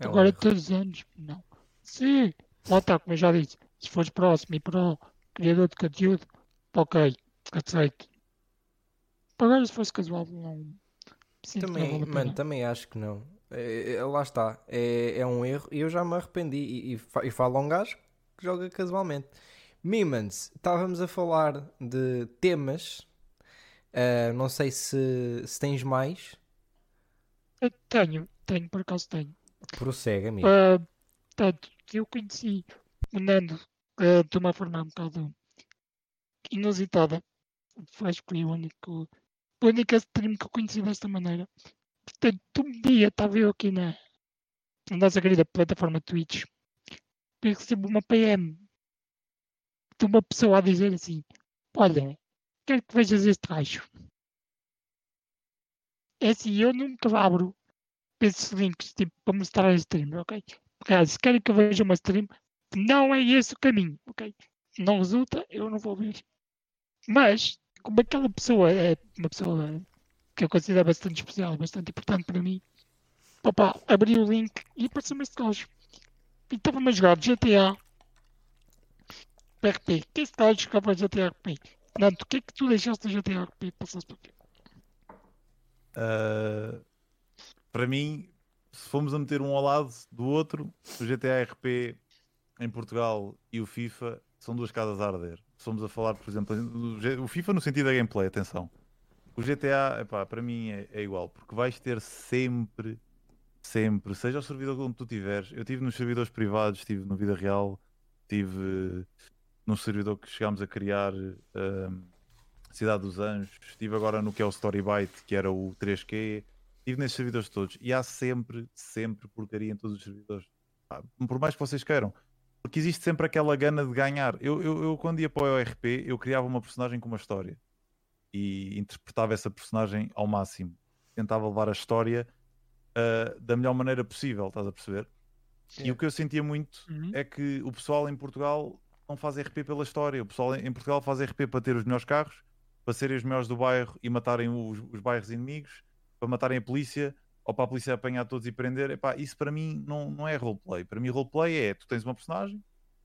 [0.01, 0.33] É Agora erro.
[0.33, 1.43] todos os anos, não.
[1.83, 2.35] Se,
[2.69, 4.99] lá está, como eu já disse, se fores próximo e pro
[5.35, 6.27] criador de conteúdo,
[6.75, 7.17] ok,
[7.53, 8.09] aceito.
[9.39, 10.75] Agora se fosse casual, não.
[11.47, 13.23] Sinto que não Também, vale mano, também acho que não.
[13.51, 14.59] É, é- lá está.
[14.69, 16.57] É, é um erro e eu já me arrependi.
[16.57, 17.97] E, e, e falo a um gajo
[18.37, 19.29] que joga casualmente.
[19.83, 23.07] Mimans, estávamos a falar de temas.
[23.93, 26.37] Ah, não sei se, se tens mais.
[27.61, 29.35] Eu tenho, tenho, por acaso tenho.
[29.67, 30.47] Prossegue, amigo.
[30.49, 30.79] Ah,
[31.37, 32.65] Portanto, eu conheci
[33.13, 33.59] o Nando
[33.99, 35.35] ah, de uma forma um bocado
[36.51, 37.23] inusitada.
[38.03, 39.09] Acho que foi o único,
[39.63, 41.49] o único stream que eu conheci desta maneira.
[42.05, 43.97] Portanto, um dia estava eu aqui na,
[44.91, 46.45] na nossa querida plataforma Twitch
[47.43, 48.57] e recebo uma PM
[49.99, 51.25] de uma pessoa a dizer assim:
[51.77, 52.17] Olha,
[52.65, 53.83] quero que vejas este raio.
[56.21, 57.55] É assim, eu nunca abro
[58.21, 60.43] esses links tipo, para mostrar a stream, ok?
[60.79, 62.27] Porque se querem que eu veja uma stream,
[62.77, 64.35] não é esse o caminho, ok?
[64.79, 66.23] Não resulta, eu não vou ver.
[67.09, 69.81] Mas, como aquela pessoa é uma pessoa
[70.35, 72.61] que eu considero bastante especial, bastante importante para mim,
[73.43, 75.69] papá, abri o link e apareceu-me este gajo.
[76.51, 77.77] E estava-me a jogar GTA
[79.63, 80.05] RP.
[80.13, 81.59] Que este gajo jogava GTA RP?
[81.99, 84.35] Nanto, o que é que tu deixaste do GTA RP e passaste para quê?
[85.97, 86.85] Uh,
[87.75, 88.31] para mim,
[88.71, 91.99] se formos a meter um ao lado do outro, o GTA RP
[92.61, 95.41] em Portugal e o FIFA são duas casas a arder.
[95.59, 96.55] Se formos a falar, por exemplo,
[97.21, 98.71] o FIFA no sentido da gameplay, atenção.
[99.35, 102.97] O GTA, epá, para mim é, é igual, porque vais ter sempre,
[103.61, 105.51] sempre, seja o servidor onde tu tiveres.
[105.51, 107.81] Eu estive nos servidores privados, estive no vida real,
[108.23, 109.05] estive
[109.67, 111.13] num servidor que chegámos a criar.
[111.13, 112.05] um,
[112.71, 116.43] Cidade dos Anjos, estive agora no que é o Storybyte, que era o 3Q,
[116.85, 120.47] estive nesses servidores todos e há sempre, sempre porcaria em todos os servidores.
[120.91, 122.13] Ah, Por mais que vocês queiram,
[122.63, 124.37] porque existe sempre aquela gana de ganhar.
[124.41, 127.59] Eu, eu, eu, quando ia para o RP, eu criava uma personagem com uma história
[128.33, 130.77] e interpretava essa personagem ao máximo.
[131.15, 132.27] Tentava levar a história
[132.95, 135.09] ah, da melhor maneira possível, estás a perceber?
[135.79, 135.93] E Yeah.
[135.95, 137.11] o que eu sentia muito Uhum.
[137.15, 140.23] é que o pessoal em Portugal não faz RP pela história.
[140.23, 142.43] O pessoal em Portugal faz RP para ter os melhores carros,
[142.85, 145.83] para serem os melhores do bairro e matarem os, os bairros inimigos,
[146.25, 148.91] para matarem a polícia ou para a polícia apanhar todos e prender.
[148.91, 150.85] Epá, isso para mim não, não é roleplay.
[150.85, 152.63] Para mim, roleplay é tu tens uma personagem,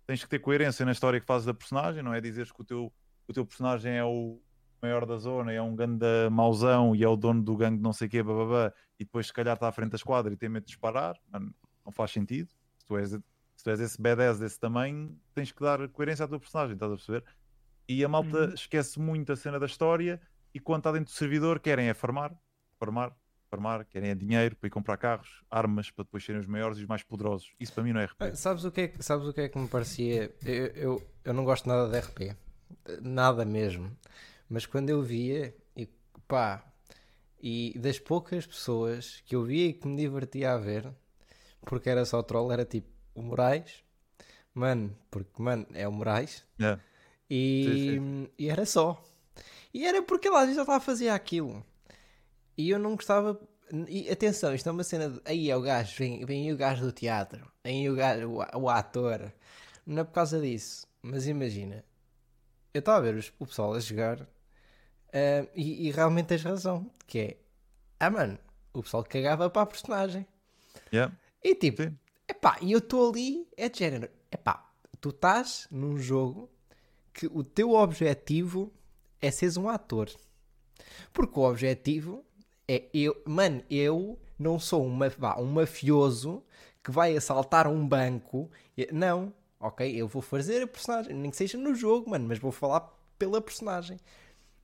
[0.07, 2.65] tens que ter coerência na história que fazes da personagem, não é dizeres que o
[2.65, 2.93] teu,
[3.27, 4.41] o teu personagem é o
[4.81, 7.83] maior da zona, é um gangue da mauzão e é o dono do gangue de
[7.83, 10.37] não sei o quê, bababá, e depois se calhar está à frente da esquadra e
[10.37, 11.17] tem medo de disparar.
[11.27, 11.53] Mano,
[11.85, 12.49] não faz sentido.
[12.77, 16.27] Se tu és, se tu és esse B10 desse tamanho, tens que dar coerência à
[16.29, 17.25] tua personagem, estás a perceber?
[17.87, 18.53] E a malta Uhum.
[18.53, 20.21] esquece muito a cena da história
[20.53, 22.33] e quando está dentro do servidor querem é farmar,
[22.79, 23.15] farmar,
[23.49, 26.81] farmar, querem é dinheiro para ir comprar carros, armas para depois serem os maiores e
[26.81, 27.51] os mais poderosos.
[27.59, 28.15] Isso para mim não é RP.
[28.23, 30.33] Ah, Sabes o, que é, que- sabes o que é que me parecia?
[30.45, 32.35] Eu, eu, eu não gosto nada de RP.
[33.01, 33.91] Nada mesmo.
[34.49, 35.87] Mas quando eu via, e
[36.27, 36.63] pá,
[37.41, 40.87] e das poucas pessoas que eu via e que me divertia a ver,
[41.65, 43.83] porque era só troll, era tipo o Moraes,
[44.53, 46.79] mano, porque, mano, é o Moraes, É.
[47.29, 49.03] e, Sim, e era só.
[49.73, 51.63] E era porque vezes já estava a fazer aquilo.
[52.59, 53.39] E eu não gostava.
[53.87, 55.21] E atenção, isto é uma cena de.
[55.23, 58.69] Aí é o gajo, vem, vem o gajo do teatro, aí o, gajo, o, o
[58.69, 59.31] ator.
[59.85, 60.85] Não é por causa disso.
[61.01, 61.85] Mas imagina,
[62.73, 64.27] eu estava a ver os- o pessoal a jogar
[65.13, 66.91] ah, e, e realmente tens razão.
[67.07, 67.37] Que é.
[67.97, 68.37] Ah, mano,
[68.73, 70.27] o pessoal cagava para a personagem.
[70.91, 71.15] Yeah.
[71.41, 71.97] E tipo, Sim.
[72.27, 74.69] epá, e eu estou ali, é de género, epá,
[74.99, 76.49] tu estás num jogo
[77.13, 78.69] que o teu objetivo
[79.21, 80.09] é seres um ator.
[81.13, 82.25] Porque o objetivo
[82.69, 86.43] é eu, mano, eu não sou vá, um mafioso
[86.83, 88.49] que vai assaltar um banco.
[88.93, 92.51] Não, ok, eu vou fazer a personagem, nem que seja no jogo, mano, mas vou
[92.51, 92.81] falar
[93.17, 93.97] pela personagem.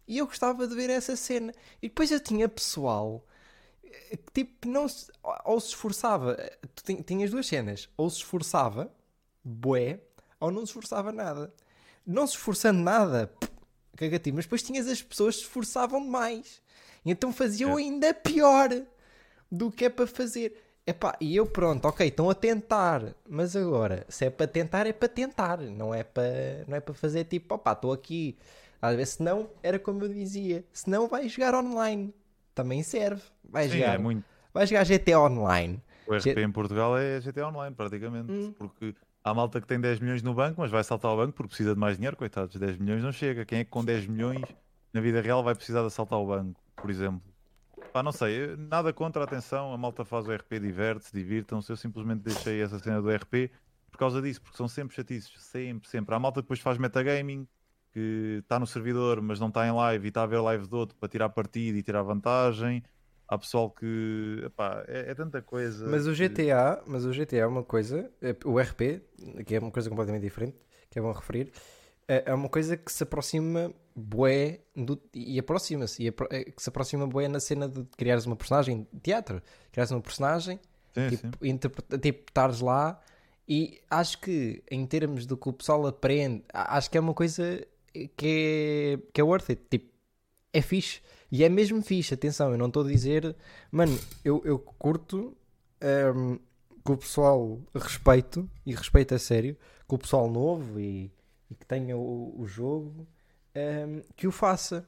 [0.07, 1.51] E eu gostava de ver essa cena.
[1.81, 3.25] E depois eu tinha pessoal
[3.81, 5.11] que tipo, não se,
[5.43, 6.37] ou se esforçava,
[6.75, 8.93] tu tin- tinhas duas cenas, ou se esforçava,
[9.43, 9.99] bué,
[10.39, 11.51] ou não se esforçava nada.
[12.05, 13.33] Não se esforçando nada,
[13.95, 16.61] cagativo, mas depois tinhas as pessoas que se esforçavam demais.
[17.05, 17.81] Então faziam É.
[17.81, 18.69] ainda pior
[19.51, 20.61] do que é para fazer.
[20.87, 24.93] Epá, e eu pronto, ok, estão a tentar, mas agora, se é para tentar, é
[24.93, 28.37] para tentar, não é para, não é para fazer tipo, opá, estou aqui,
[28.79, 32.13] às vezes, se não, era como eu dizia, se não, vai jogar online,
[32.53, 34.23] também serve, vai Sim, jogar, é muito.
[34.53, 38.31] vai jogar GT online, O RP em Portugal é GTA Online, praticamente.
[38.31, 38.53] Hum.
[38.55, 41.47] Porque há malta que tem 10 milhões no banco, mas vai saltar ao banco porque
[41.49, 42.55] precisa de mais dinheiro, coitados.
[42.57, 43.43] 10 milhões não chega.
[43.43, 44.43] Quem é que com 10 milhões
[44.93, 47.21] na vida real vai precisar de assaltar o banco, por exemplo?
[47.91, 51.71] Pá, não sei, nada contra atenção, a malta faz o RP, diverte-se, divirtam-se.
[51.71, 53.49] Eu simplesmente deixei essa cena do RP
[53.89, 56.13] por causa disso, porque são sempre chatices, sempre, sempre.
[56.13, 57.47] Há malta que depois faz metagaming,
[57.93, 60.77] que está no servidor, mas não está em live e está a ver live do
[60.77, 62.83] outro para tirar partido e tirar vantagem.
[63.27, 64.41] Há pessoal que.
[64.45, 65.87] epá, é, é tanta coisa.
[65.87, 69.01] Mas o GTA, mas o GTA é uma coisa, é- o RP,
[69.45, 70.57] que é uma coisa completamente diferente,
[70.91, 71.51] que é bom referir,
[72.07, 76.61] é é uma coisa que se aproxima bué do, e aproxima-se, e apro- é que
[76.61, 79.41] se aproxima bué na cena de criares uma personagem de teatro,
[79.71, 80.59] criares uma personagem,
[80.93, 81.17] Sim, sim.
[81.17, 82.99] tipo, interpre- tipo, estares lá
[83.47, 87.65] e acho que em termos do que o pessoal aprende, acho que é uma coisa
[88.17, 89.91] que é, que é worth it, tipo,
[90.53, 91.01] é fixe.
[91.31, 93.35] E é mesmo fixe, atenção, eu não estou a dizer,
[93.71, 95.35] mano, eu, eu curto
[95.81, 96.37] ehm,
[96.85, 101.11] que o pessoal respeito e respeito a sério, que o pessoal novo e,
[101.49, 103.07] e que tenha o, o jogo
[103.53, 104.87] ehm, que o faça.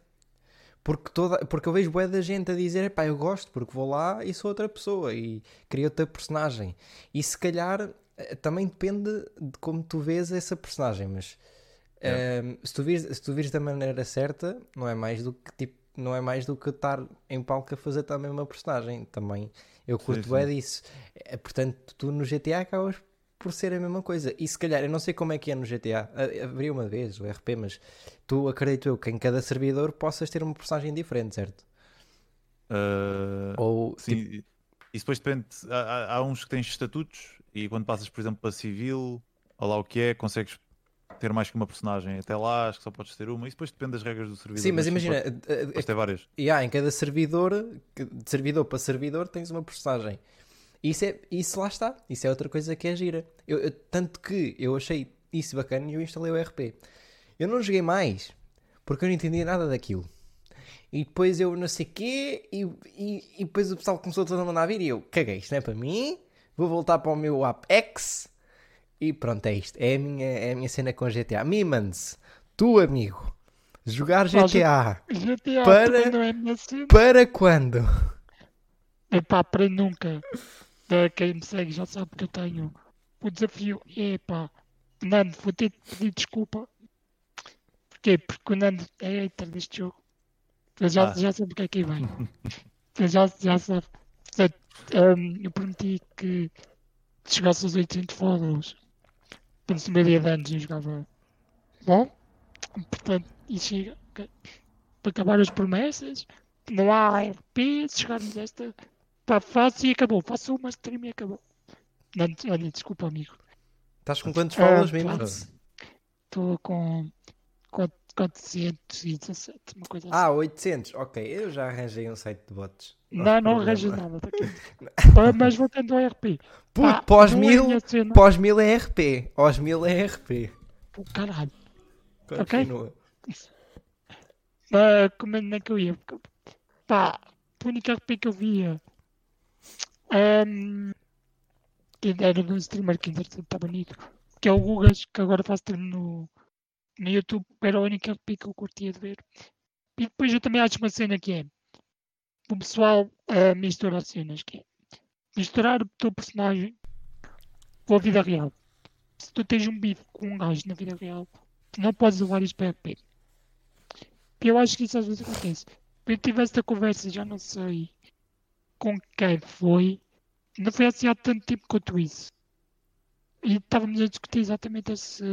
[0.83, 3.89] Porque, toda, porque eu vejo bué da gente a dizer, pá, eu gosto porque vou
[3.89, 6.75] lá e sou outra pessoa e crio outra personagem.
[7.13, 11.37] E se calhar eh, também depende de como tu vês essa personagem, mas
[12.01, 12.23] É.
[12.41, 15.51] ehm, se, tu vires, se tu vires da maneira certa, não é mais do que
[15.57, 19.05] tipo, não é mais do que estar em palco a fazer também uma personagem.
[19.05, 19.51] Também
[19.87, 20.47] eu curto Sim, sim.
[20.47, 20.83] disso.
[21.15, 22.95] Eh, Portanto, tu no GTA acabas
[23.39, 24.33] por ser a mesma coisa.
[24.39, 26.09] E se calhar, eu não sei como é que é no GTA,
[26.43, 27.79] haveria uma vez o RP, mas
[28.27, 31.65] tu acredito eu que em cada servidor possas ter uma personagem diferente, certo?
[32.69, 34.45] Ah, Ou Sim, tipo, e-
[34.93, 35.45] isso depois depende.
[35.69, 39.21] Há, há- uns que têm estatutos e quando passas, por exemplo, para civil,
[39.57, 40.59] ou lá o que é, consegues
[41.19, 42.19] ter mais que uma personagem.
[42.19, 43.47] Até lá, acho que só podes ter uma.
[43.47, 44.63] Isso depois depende das regras do servidor.
[44.63, 46.29] sim, mas imagina, Podes, eh, eh, podes ter várias.
[46.37, 47.51] E há em cada servidor,
[47.95, 50.19] de servidor para servidor, tens uma personagem.
[50.83, 51.95] Isso, é, isso lá está.
[52.09, 53.25] Isso é outra coisa que é gira.
[53.47, 56.73] Eu, eu- tanto que eu achei isso bacana e eu instalei o RP.
[57.39, 58.31] Eu não joguei mais
[58.85, 60.07] porque eu não entendia nada daquilo.
[60.91, 62.61] E depois eu não sei quê, e,
[62.95, 65.57] e, e depois o pessoal começou todo a mandar vir e eu caguei, isto não
[65.57, 66.17] é para mim,
[66.55, 68.29] vou voltar para o meu Apex
[68.99, 69.77] e pronto, é isto.
[69.77, 71.43] É a minha, é a minha cena com GTA.
[71.43, 72.17] Mimans,
[72.55, 73.35] tu amigo,
[73.85, 77.79] jogar GTA GTA Para- é para quando?
[79.11, 80.21] Epá, para nunca.
[80.89, 82.73] Eh, Quem me segue já sabe que eu tenho
[83.21, 83.81] o desafio.
[83.95, 84.49] Epá,
[85.03, 86.67] Nando, vou ter de pedir desculpa.
[87.89, 88.17] Porquê?
[88.17, 89.95] Porque o Nando é hater deste jogo.
[90.81, 91.13] Já, Ah.
[91.17, 92.07] já sabe o que é que vem.
[92.99, 93.85] Já, já sabe.
[94.25, 94.59] Portanto,
[94.91, 96.49] ehm, eu prometi que
[97.27, 98.75] chegasse aos 800 followers.
[99.67, 101.07] Quando se meia de anos eu jogava
[101.85, 102.11] bom.
[102.89, 103.95] Portanto, e chega.
[104.09, 104.27] ok.
[105.03, 106.25] Para acabar as promessas,
[106.71, 108.73] não há RP, se chegarmos a esta.
[109.27, 110.21] Pá, faço e acabou.
[110.25, 111.39] Faço uma stream e acabou.
[112.15, 113.33] Não, olha, desculpa, amigo.
[113.99, 114.97] Estás com quantos Ah, followers, pá.
[114.97, 115.51] Mimans?
[116.25, 117.11] Estou com
[117.71, 120.15] 417, uma coisa assim.
[120.17, 120.93] Ah, 800.
[120.95, 122.95] Ok, eu já arranjei um site de bots.
[123.11, 124.17] não, não arranjas nada.
[124.17, 126.39] Ah, Mas voltando ao RP.
[126.73, 127.65] Puto, Pá, pós é mil,
[128.13, 129.29] pós mil é RP.
[129.35, 130.49] Pós mil é RP.
[130.93, 131.51] Pô, Caralho.
[132.27, 132.93] Continua.
[134.73, 135.97] Ah, como é que eu ia?
[136.85, 137.17] Pá,
[137.63, 138.81] o único RP que eu via.
[142.01, 143.95] Que era de um streamer que está bonito.
[144.39, 146.29] Que é o Gugas, que agora faz stream no,
[146.99, 147.45] no YouTube.
[147.61, 149.17] Era o único RP que eu curtia de ver.
[149.99, 151.45] E depois eu também acho uma cena que é.
[152.49, 154.63] O pessoal a misturar cenas, que é
[155.37, 156.75] misturar o teu personagem
[157.85, 158.51] com a vida real.
[159.17, 161.27] Se tu tens um bife com um gajo na vida real,
[161.71, 162.97] tu não podes levar isto para RP.
[164.41, 165.65] Eu acho que isso às vezes acontece.
[166.05, 167.91] Eu tive esta conversa, já não sei
[168.77, 170.01] com quem foi.
[170.57, 172.29] Não foi assim há tanto tempo quanto isso.
[173.43, 175.23] E estávamos a discutir exatamente esse,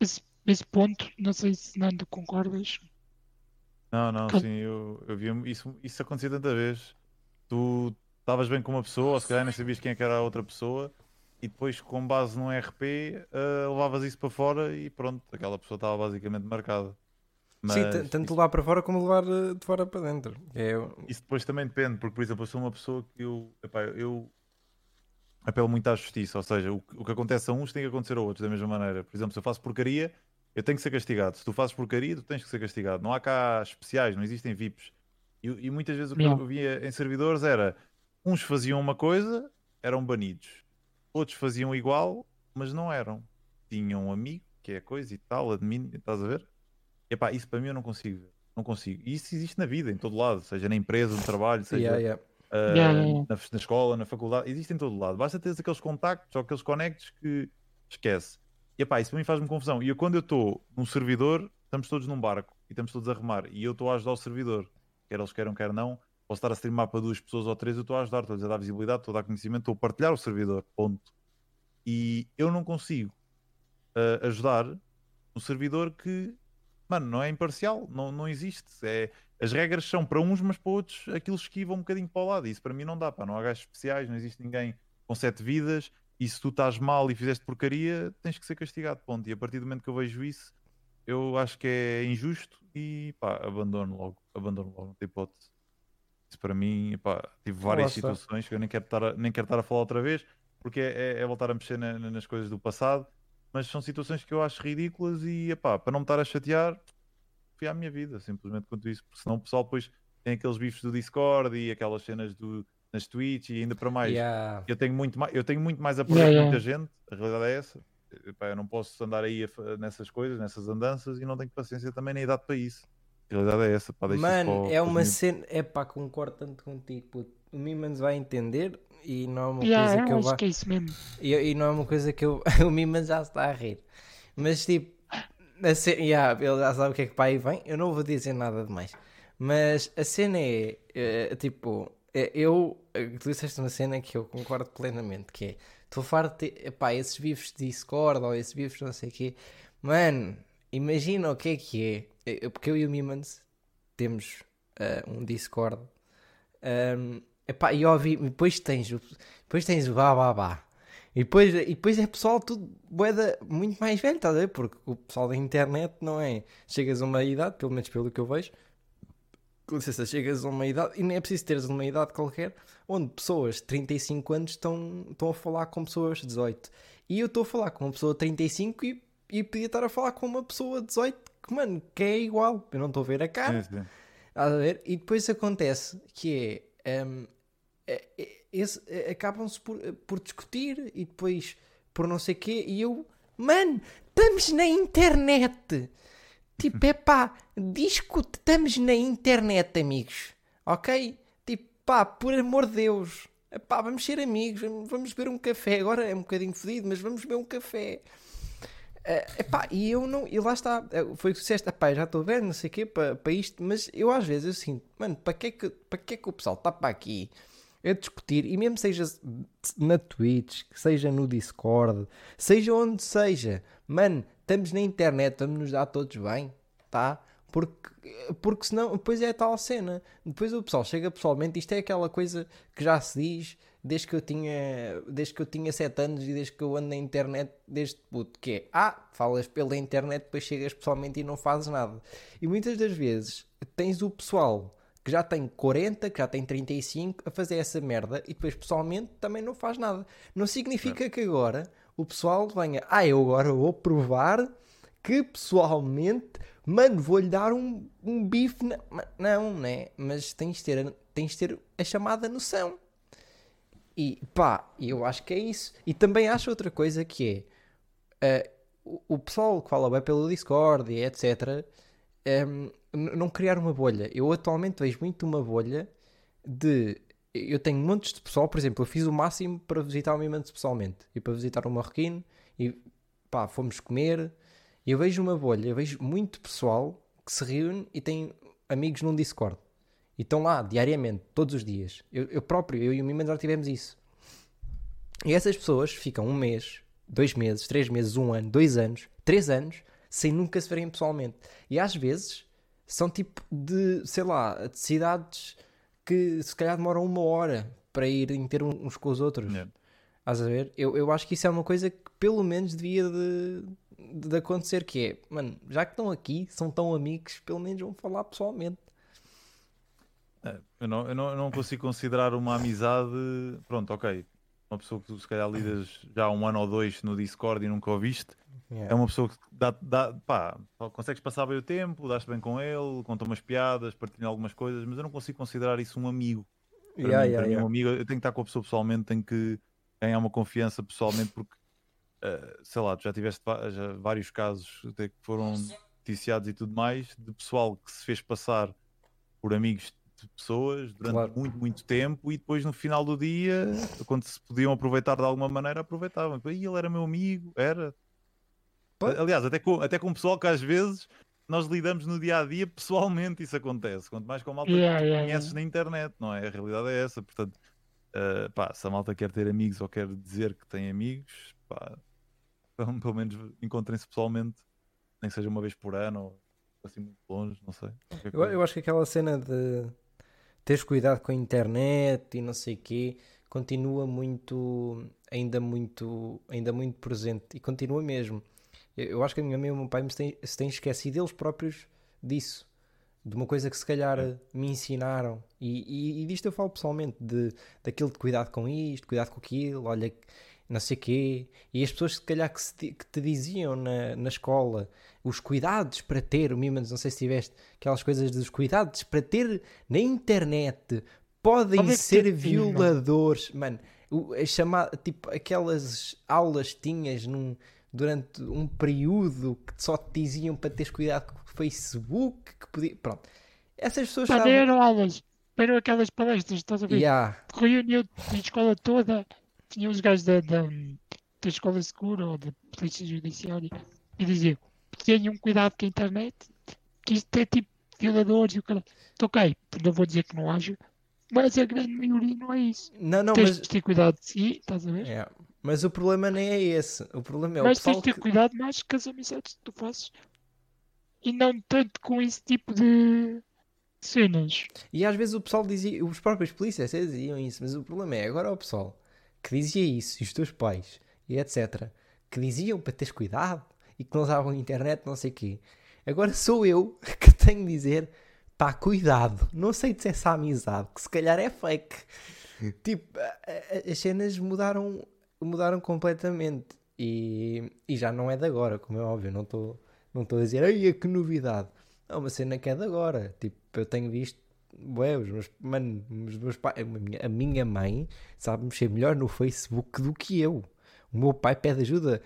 [0.00, 1.10] esse, esse ponto.
[1.18, 2.80] Não sei se Nando concordas.
[3.90, 6.94] Não, não, Cal- sim, eu, eu vi isso, isso acontecia tanta vez.
[7.48, 10.16] Tu estavas bem com uma pessoa, ou se calhar nem sabias quem é que era
[10.18, 10.92] a outra pessoa,
[11.42, 15.76] e depois, com base num RP, ah, levavas isso para fora e pronto, aquela pessoa
[15.76, 16.96] estava basicamente marcada.
[17.66, 20.34] Sim, Mas t- tanto isso, levar para fora como levar eh, de fora para dentro.
[20.54, 20.72] É,
[21.08, 24.30] isso depois também depende, porque, por exemplo, eu sou uma pessoa que eu, epá, eu
[25.42, 27.88] apelo muito à justiça, ou seja, o, que- o que acontece a uns tem que
[27.88, 29.02] acontecer a outros da mesma maneira.
[29.04, 30.12] Por exemplo, se eu faço porcaria,
[30.54, 31.36] eu tenho que ser castigado.
[31.36, 33.02] Se tu fazes porcaria, tu tens que ser castigado.
[33.02, 34.92] Não há cá especiais, não existem VIPs.
[35.42, 36.42] E, e muitas vezes o que Yeah.
[36.42, 37.76] eu via em servidores era
[38.24, 39.50] uns faziam uma coisa
[39.82, 40.64] eram banidos.
[41.12, 43.22] Outros faziam igual, mas não eram.
[43.70, 46.48] Tinham um amigo, que é coisa e tal, admin, estás a ver?
[47.10, 48.30] Epá, isso para mim eu não consigo.
[48.56, 49.02] Não consigo.
[49.04, 52.00] E isso existe na vida, em todo lado, seja na empresa, no trabalho, seja Yeah,
[52.00, 52.22] yeah.
[52.50, 53.26] ah, Yeah, yeah, yeah.
[53.28, 55.16] Na, na escola, na faculdade, existe em todo lado.
[55.16, 57.48] Basta ter aqueles contactos ou aqueles conectos que
[57.88, 58.38] esquece.
[58.78, 59.82] E epá, isso para mim faz-me confusão.
[59.82, 63.14] E eu, quando eu estou num servidor, estamos todos num barco e estamos todos a
[63.14, 63.46] remar.
[63.52, 64.70] E eu estou a ajudar o servidor,
[65.08, 65.98] quer eles queiram, quer não.
[66.26, 68.48] Posso estar a streamar para duas pessoas ou três, eu estou a ajudar, estou a
[68.48, 70.64] dar visibilidade, estou a dar conhecimento, estou a partilhar o servidor.
[70.76, 71.12] Ponto.
[71.86, 73.14] E eu não consigo
[73.94, 74.66] ah, ajudar
[75.34, 76.34] um servidor que,
[76.88, 78.70] mano, não é imparcial, não, não existe.
[78.82, 82.26] É, as regras são para uns, mas para outros aquilo esquiva um bocadinho para o
[82.26, 82.46] lado.
[82.46, 83.24] E isso para mim não dá, pá.
[83.26, 84.74] Não há gajos especiais, não existe ninguém
[85.06, 85.90] com sete vidas.
[86.20, 89.00] E se tu estás mal e fizeste porcaria, tens que ser castigado.
[89.06, 89.28] Ponto.
[89.28, 90.52] E a partir do momento que eu vejo isso,
[91.06, 94.16] eu acho que é injusto e pá, abandono logo.
[94.34, 95.50] Abandono logo, não tem hipótese.
[96.28, 98.12] Isso para mim, pá, tive várias está.
[98.14, 100.26] situações que eu nem quero estar a, nem quero estar a falar outra vez,
[100.60, 103.06] porque é, é- é voltar a mexer na- nas coisas do passado.
[103.52, 106.78] Mas são situações que eu acho ridículas e, epá, para não me estar a chatear,
[107.56, 109.90] fui à minha vida, simplesmente quanto isso, porque senão o pessoal depois
[110.22, 114.12] tem aqueles bifes do Discord e aquelas cenas do, nas Twitch e ainda para mais.
[114.12, 114.64] Yeah.
[114.66, 116.50] Eu tenho muito mais, eu tenho muito mais a perder Yeah, que yeah.
[116.50, 117.80] muita gente, a realidade é essa.
[118.26, 121.92] Epá, eu não posso andar aí a nessas coisas, nessas andanças e não tenho paciência
[121.92, 122.86] também nem idade para isso.
[123.30, 123.92] A realidade é essa.
[123.92, 125.44] Pá, para Mano, é para os uma cena.
[125.48, 127.30] É pá, concordo tanto contigo, puto.
[127.52, 130.48] O Mimans vai entender e não é uma Yeah, coisa que eu acho que é
[130.48, 130.96] isso mesmo.
[131.20, 132.42] E, e não é uma coisa que eu.
[132.66, 133.80] o Mimans já está a rir.
[134.36, 134.96] Mas tipo.
[135.62, 137.62] A cena, yeah, ele já sabe o que é que para aí vem.
[137.66, 138.92] Eu não vou dizer nada demais.
[139.38, 140.78] Mas a cena é.
[140.94, 141.90] eh, tipo.
[142.14, 142.78] eh, Eu.
[142.94, 145.32] eh, Tu disseste uma cena que eu concordo plenamente.
[145.32, 145.56] Que é.
[145.84, 146.54] Estou farto de.
[146.66, 149.34] Epá, esses bifes de Discord ou esses bifes não sei o quê.
[149.82, 150.36] Mano,
[150.72, 152.32] imagina o que é que é.
[152.44, 153.42] Eh, Porque eu e o Mimans
[153.96, 154.42] temos
[154.78, 155.82] eh, um Discord.
[156.62, 159.00] Um, epá, e ouvi, depois tens, o-
[159.42, 160.62] depois tens o bababá.
[161.16, 164.48] E depois, e depois é pessoal tudo boeda, muito mais velho, estás a ver?
[164.48, 166.44] Porque o pessoal da internet não é.
[166.66, 168.52] Chegas a uma idade, pelo menos pelo que eu vejo,
[169.66, 172.54] com licença, chegas a uma idade, e nem é preciso teres uma idade qualquer,
[172.86, 176.70] onde pessoas de 35 anos estão, estão a falar com pessoas de 18.
[177.08, 179.88] E eu estou a falar com uma pessoa de 35 e, e podia estar a
[179.88, 182.66] falar com uma pessoa de 18 que, mano, que é igual.
[182.72, 183.58] Eu não estou a ver a cara.
[184.28, 184.80] Estás a ver?
[184.84, 186.44] E depois acontece que é.
[186.44, 187.28] esse- é-
[189.10, 191.56] Acabam-se por, por discutir e depois
[191.92, 192.64] por não sei quê.
[192.66, 195.90] E eu, mano, estamos na internet.
[196.56, 200.34] Tipo, é pá, discute, estamos na internet, amigos.
[200.66, 201.18] Ok?
[201.46, 203.28] Tipo, pá, por amor de Deus.
[203.50, 205.80] Epá, vamos ser amigos, vamos- beber um café.
[205.80, 208.00] Agora é um bocadinho fodido, mas vamos beber um café.
[209.04, 210.84] Eh, epá, e eu não, e lá está,
[211.16, 213.62] foi o que disseste, epá, já estou velho, não sei o quê, para para isto,
[213.62, 216.32] mas eu às vezes eu sinto, mano, para é que, para que, é que o
[216.32, 217.30] pessoal está para aqui
[217.84, 219.04] a discutir, e mesmo seja
[219.76, 225.86] na Twitch, seja no Discord, seja onde seja, mano, estamos na internet, vamos nos dar
[225.86, 226.52] todos bem,
[226.90, 227.22] tá?
[227.50, 227.90] Porque,
[228.42, 232.46] porque senão, depois é tal cena, depois o pessoal chega pessoalmente, isto é aquela coisa
[232.74, 236.32] que já se diz desde que eu tinha, desde que eu tinha 7 anos e
[236.34, 240.44] desde que eu ando na internet, desde puto, que é, ah, falas pela internet, depois
[240.44, 242.02] chegas pessoalmente e não fazes nada.
[242.40, 244.77] E muitas das vezes tens o pessoal
[245.08, 249.10] que já tem 40, que já tem 35 a fazer essa merda e depois pessoalmente
[249.18, 250.06] também não faz nada.
[250.34, 254.46] Não significa que agora o pessoal venha, ah, eu agora vou provar
[255.02, 258.62] que pessoalmente, mano, vou-lhe dar um, um bife.
[258.64, 258.78] na-"
[259.18, 259.88] Não, né?
[259.96, 262.78] Mas tens de ter, a- tens de ter a chamada noção.
[263.96, 265.72] E pá, eu acho que é isso.
[265.86, 267.44] E também acho outra coisa que
[268.20, 268.50] é eh,
[268.84, 271.64] o, o pessoal que fala bem pelo Discord e etc.
[272.24, 274.10] ehm, n- não criar uma bolha.
[274.14, 275.88] Eu atualmente vejo muito uma bolha
[276.46, 277.00] de.
[277.34, 280.50] Eu tenho montes de pessoal, por exemplo, eu fiz o máximo para visitar o Mimantes
[280.50, 282.24] pessoalmente e para visitar o Marroquino
[282.58, 282.74] e
[283.30, 284.32] pá, fomos comer.
[284.86, 288.32] E eu vejo uma bolha, eu vejo muito pessoal que se reúne e tem
[288.68, 289.58] amigos num Discord.
[290.16, 292.02] E estão lá diariamente, todos os dias.
[292.10, 293.96] Eu, eu próprio, eu e o Mimantes já tivemos isso.
[295.24, 299.50] E essas pessoas ficam um mês, dois meses, três meses, um ano, dois anos, três
[299.50, 301.36] anos, sem nunca se verem pessoalmente.
[301.68, 302.47] E às vezes
[302.88, 305.56] são tipo de, sei lá, de cidades
[306.04, 309.52] que se calhar demoram uma hora para irem ter uns com os outros.
[309.52, 309.70] Yeah.
[310.20, 310.72] Estás a ver?
[310.76, 313.62] Eu, eu acho que isso é uma coisa que pelo menos devia de,
[314.14, 317.92] de acontecer, que é, mano, já que estão aqui, são tão amigos, pelo menos vão
[317.92, 318.78] falar pessoalmente.
[320.42, 323.10] É, eu, não, eu, não, eu não consigo considerar uma amizade.
[323.66, 324.24] Pronto, ok.
[324.70, 327.64] Uma pessoa que tu se calhar lidas já há um ano ou dois no Discord
[327.64, 327.94] e nunca o
[328.70, 328.90] viste.
[328.90, 330.58] É uma pessoa que dá, dá pá,
[330.92, 334.84] consegues passar bem o tempo, dás bem com ele, conta umas piadas, partilha algumas coisas,
[334.84, 336.46] mas eu não consigo considerar isso um amigo.
[336.94, 337.64] Para Yeah, mim, yeah, para mim, yeah.
[337.64, 339.58] um amigo, eu tenho que estar com a pessoa pessoalmente, tenho que
[340.00, 341.54] ganhar uma confiança pessoalmente, porque
[342.24, 345.54] uh, sei lá, tu já tiveste já vários casos que foram
[345.98, 348.74] noticiados e tudo mais de pessoal que se fez passar
[349.40, 351.32] por amigos de pessoas durante claro.
[351.36, 353.66] muito, muito tempo e depois no final do dia,
[354.04, 356.40] quando se podiam aproveitar de alguma maneira, aproveitavam.
[356.46, 357.94] E ele era meu amigo, era.
[359.00, 361.08] Aliás, até com, até com pessoal que às vezes
[361.48, 364.10] nós lidamos no dia a dia pessoalmente, isso acontece.
[364.10, 365.60] Quanto mais com a malta yeah, que yeah, conheces yeah.
[365.60, 366.46] na internet, não é?
[366.46, 367.22] A realidade é essa.
[367.22, 367.58] Portanto,
[368.16, 371.96] uh, pá, se a malta quer ter amigos ou quer dizer que tem amigos, pá,
[372.74, 374.60] então, pelo menos encontrem-se pessoalmente,
[375.22, 376.40] nem que seja uma vez por ano ou
[376.84, 377.90] assim muito longe, não sei.
[378.32, 379.86] Eu, eu, acho que aquela cena de
[380.64, 383.16] teres cuidado com a internet e não sei o quê
[383.48, 388.42] continua muito, ainda muito, ainda muito presente e continua mesmo.
[388.98, 391.20] Eu, acho que a minha mãe e o meu pai se têm, se têm esquecido
[391.20, 391.86] eles próprios
[392.22, 392.66] disso.
[393.24, 394.36] De uma coisa que se calhar é.
[394.52, 399.06] me ensinaram, e, e, e disto eu falo pessoalmente, de, daquilo de cuidado com isto,
[399.06, 400.12] cuidado com aquilo, olha,
[400.68, 404.28] não sei quê, e as pessoas se calhar que, se, que te diziam na, na
[404.28, 404.88] escola
[405.22, 409.20] os cuidados para ter, o Mimans, não sei se tiveste aquelas coisas dos cuidados para
[409.20, 411.02] ter na internet
[411.42, 413.78] podem Talvez ser violadores, mano,
[414.40, 417.56] a chamar, tipo, aquelas aulas tinhas num,
[417.92, 422.96] durante um período que só te diziam para teres cuidado com o Facebook, que podia,
[422.96, 423.28] pronto,
[423.76, 424.52] essas pessoas sabem...
[424.52, 425.22] eram aulas,
[425.56, 426.96] eram aquelas palestras, estás a ver?
[426.96, 427.36] Yeah.
[427.54, 429.26] Reunião de escola toda
[429.68, 433.70] tinha os gajos da, da, da escola segura ou da polícia judiciária
[434.18, 434.56] e diziam
[435.04, 436.34] tenham cuidado com a internet
[437.04, 437.68] que isto é tipo
[437.98, 438.84] violadores e o cara.
[439.22, 440.76] Ok, não vou dizer que não haja,
[441.32, 442.92] mas a grande maioria não é isso.
[443.00, 443.60] Não, não, tens mas...
[443.60, 445.06] de ter cuidado de si, estás a ver?
[445.06, 445.28] É.
[445.62, 447.02] Mas o problema nem é esse.
[447.12, 448.20] O problema é mas o tens de ter que...
[448.20, 450.12] cuidado mais com as amizades que tu fazes
[451.22, 453.42] e não tanto com esse tipo de
[454.00, 454.66] cenas.
[454.92, 458.26] E às vezes o pessoal dizia, os próprios polícias diziam isso, mas o problema é
[458.26, 458.98] agora o pessoal
[459.42, 461.90] que dizia isso, e os teus pais, e etc.,
[462.30, 463.64] que diziam para teres cuidado
[463.98, 465.60] e que não usavam internet, não sei o quê.
[466.06, 468.08] Agora sou eu que tenho de dizer,
[468.56, 471.96] pá, cuidado, não sei se essa amizade, que se calhar é fake.
[472.82, 473.18] tipo,
[473.90, 475.06] as cenas mudaram,
[475.44, 476.76] mudaram completamente.
[476.98, 479.80] E, e já não é de agora, como é óbvio, não estou
[480.12, 481.68] não a dizer, ai, que novidade.
[482.08, 483.34] É uma cena que é de agora.
[483.38, 484.40] Tipo, eu tenho visto
[484.96, 488.08] Ué, os meus, mano, os meus pais, a minha, a minha mãe
[488.38, 490.62] sabe mexer melhor no Facebook do que eu.
[491.12, 492.22] O meu pai pede ajuda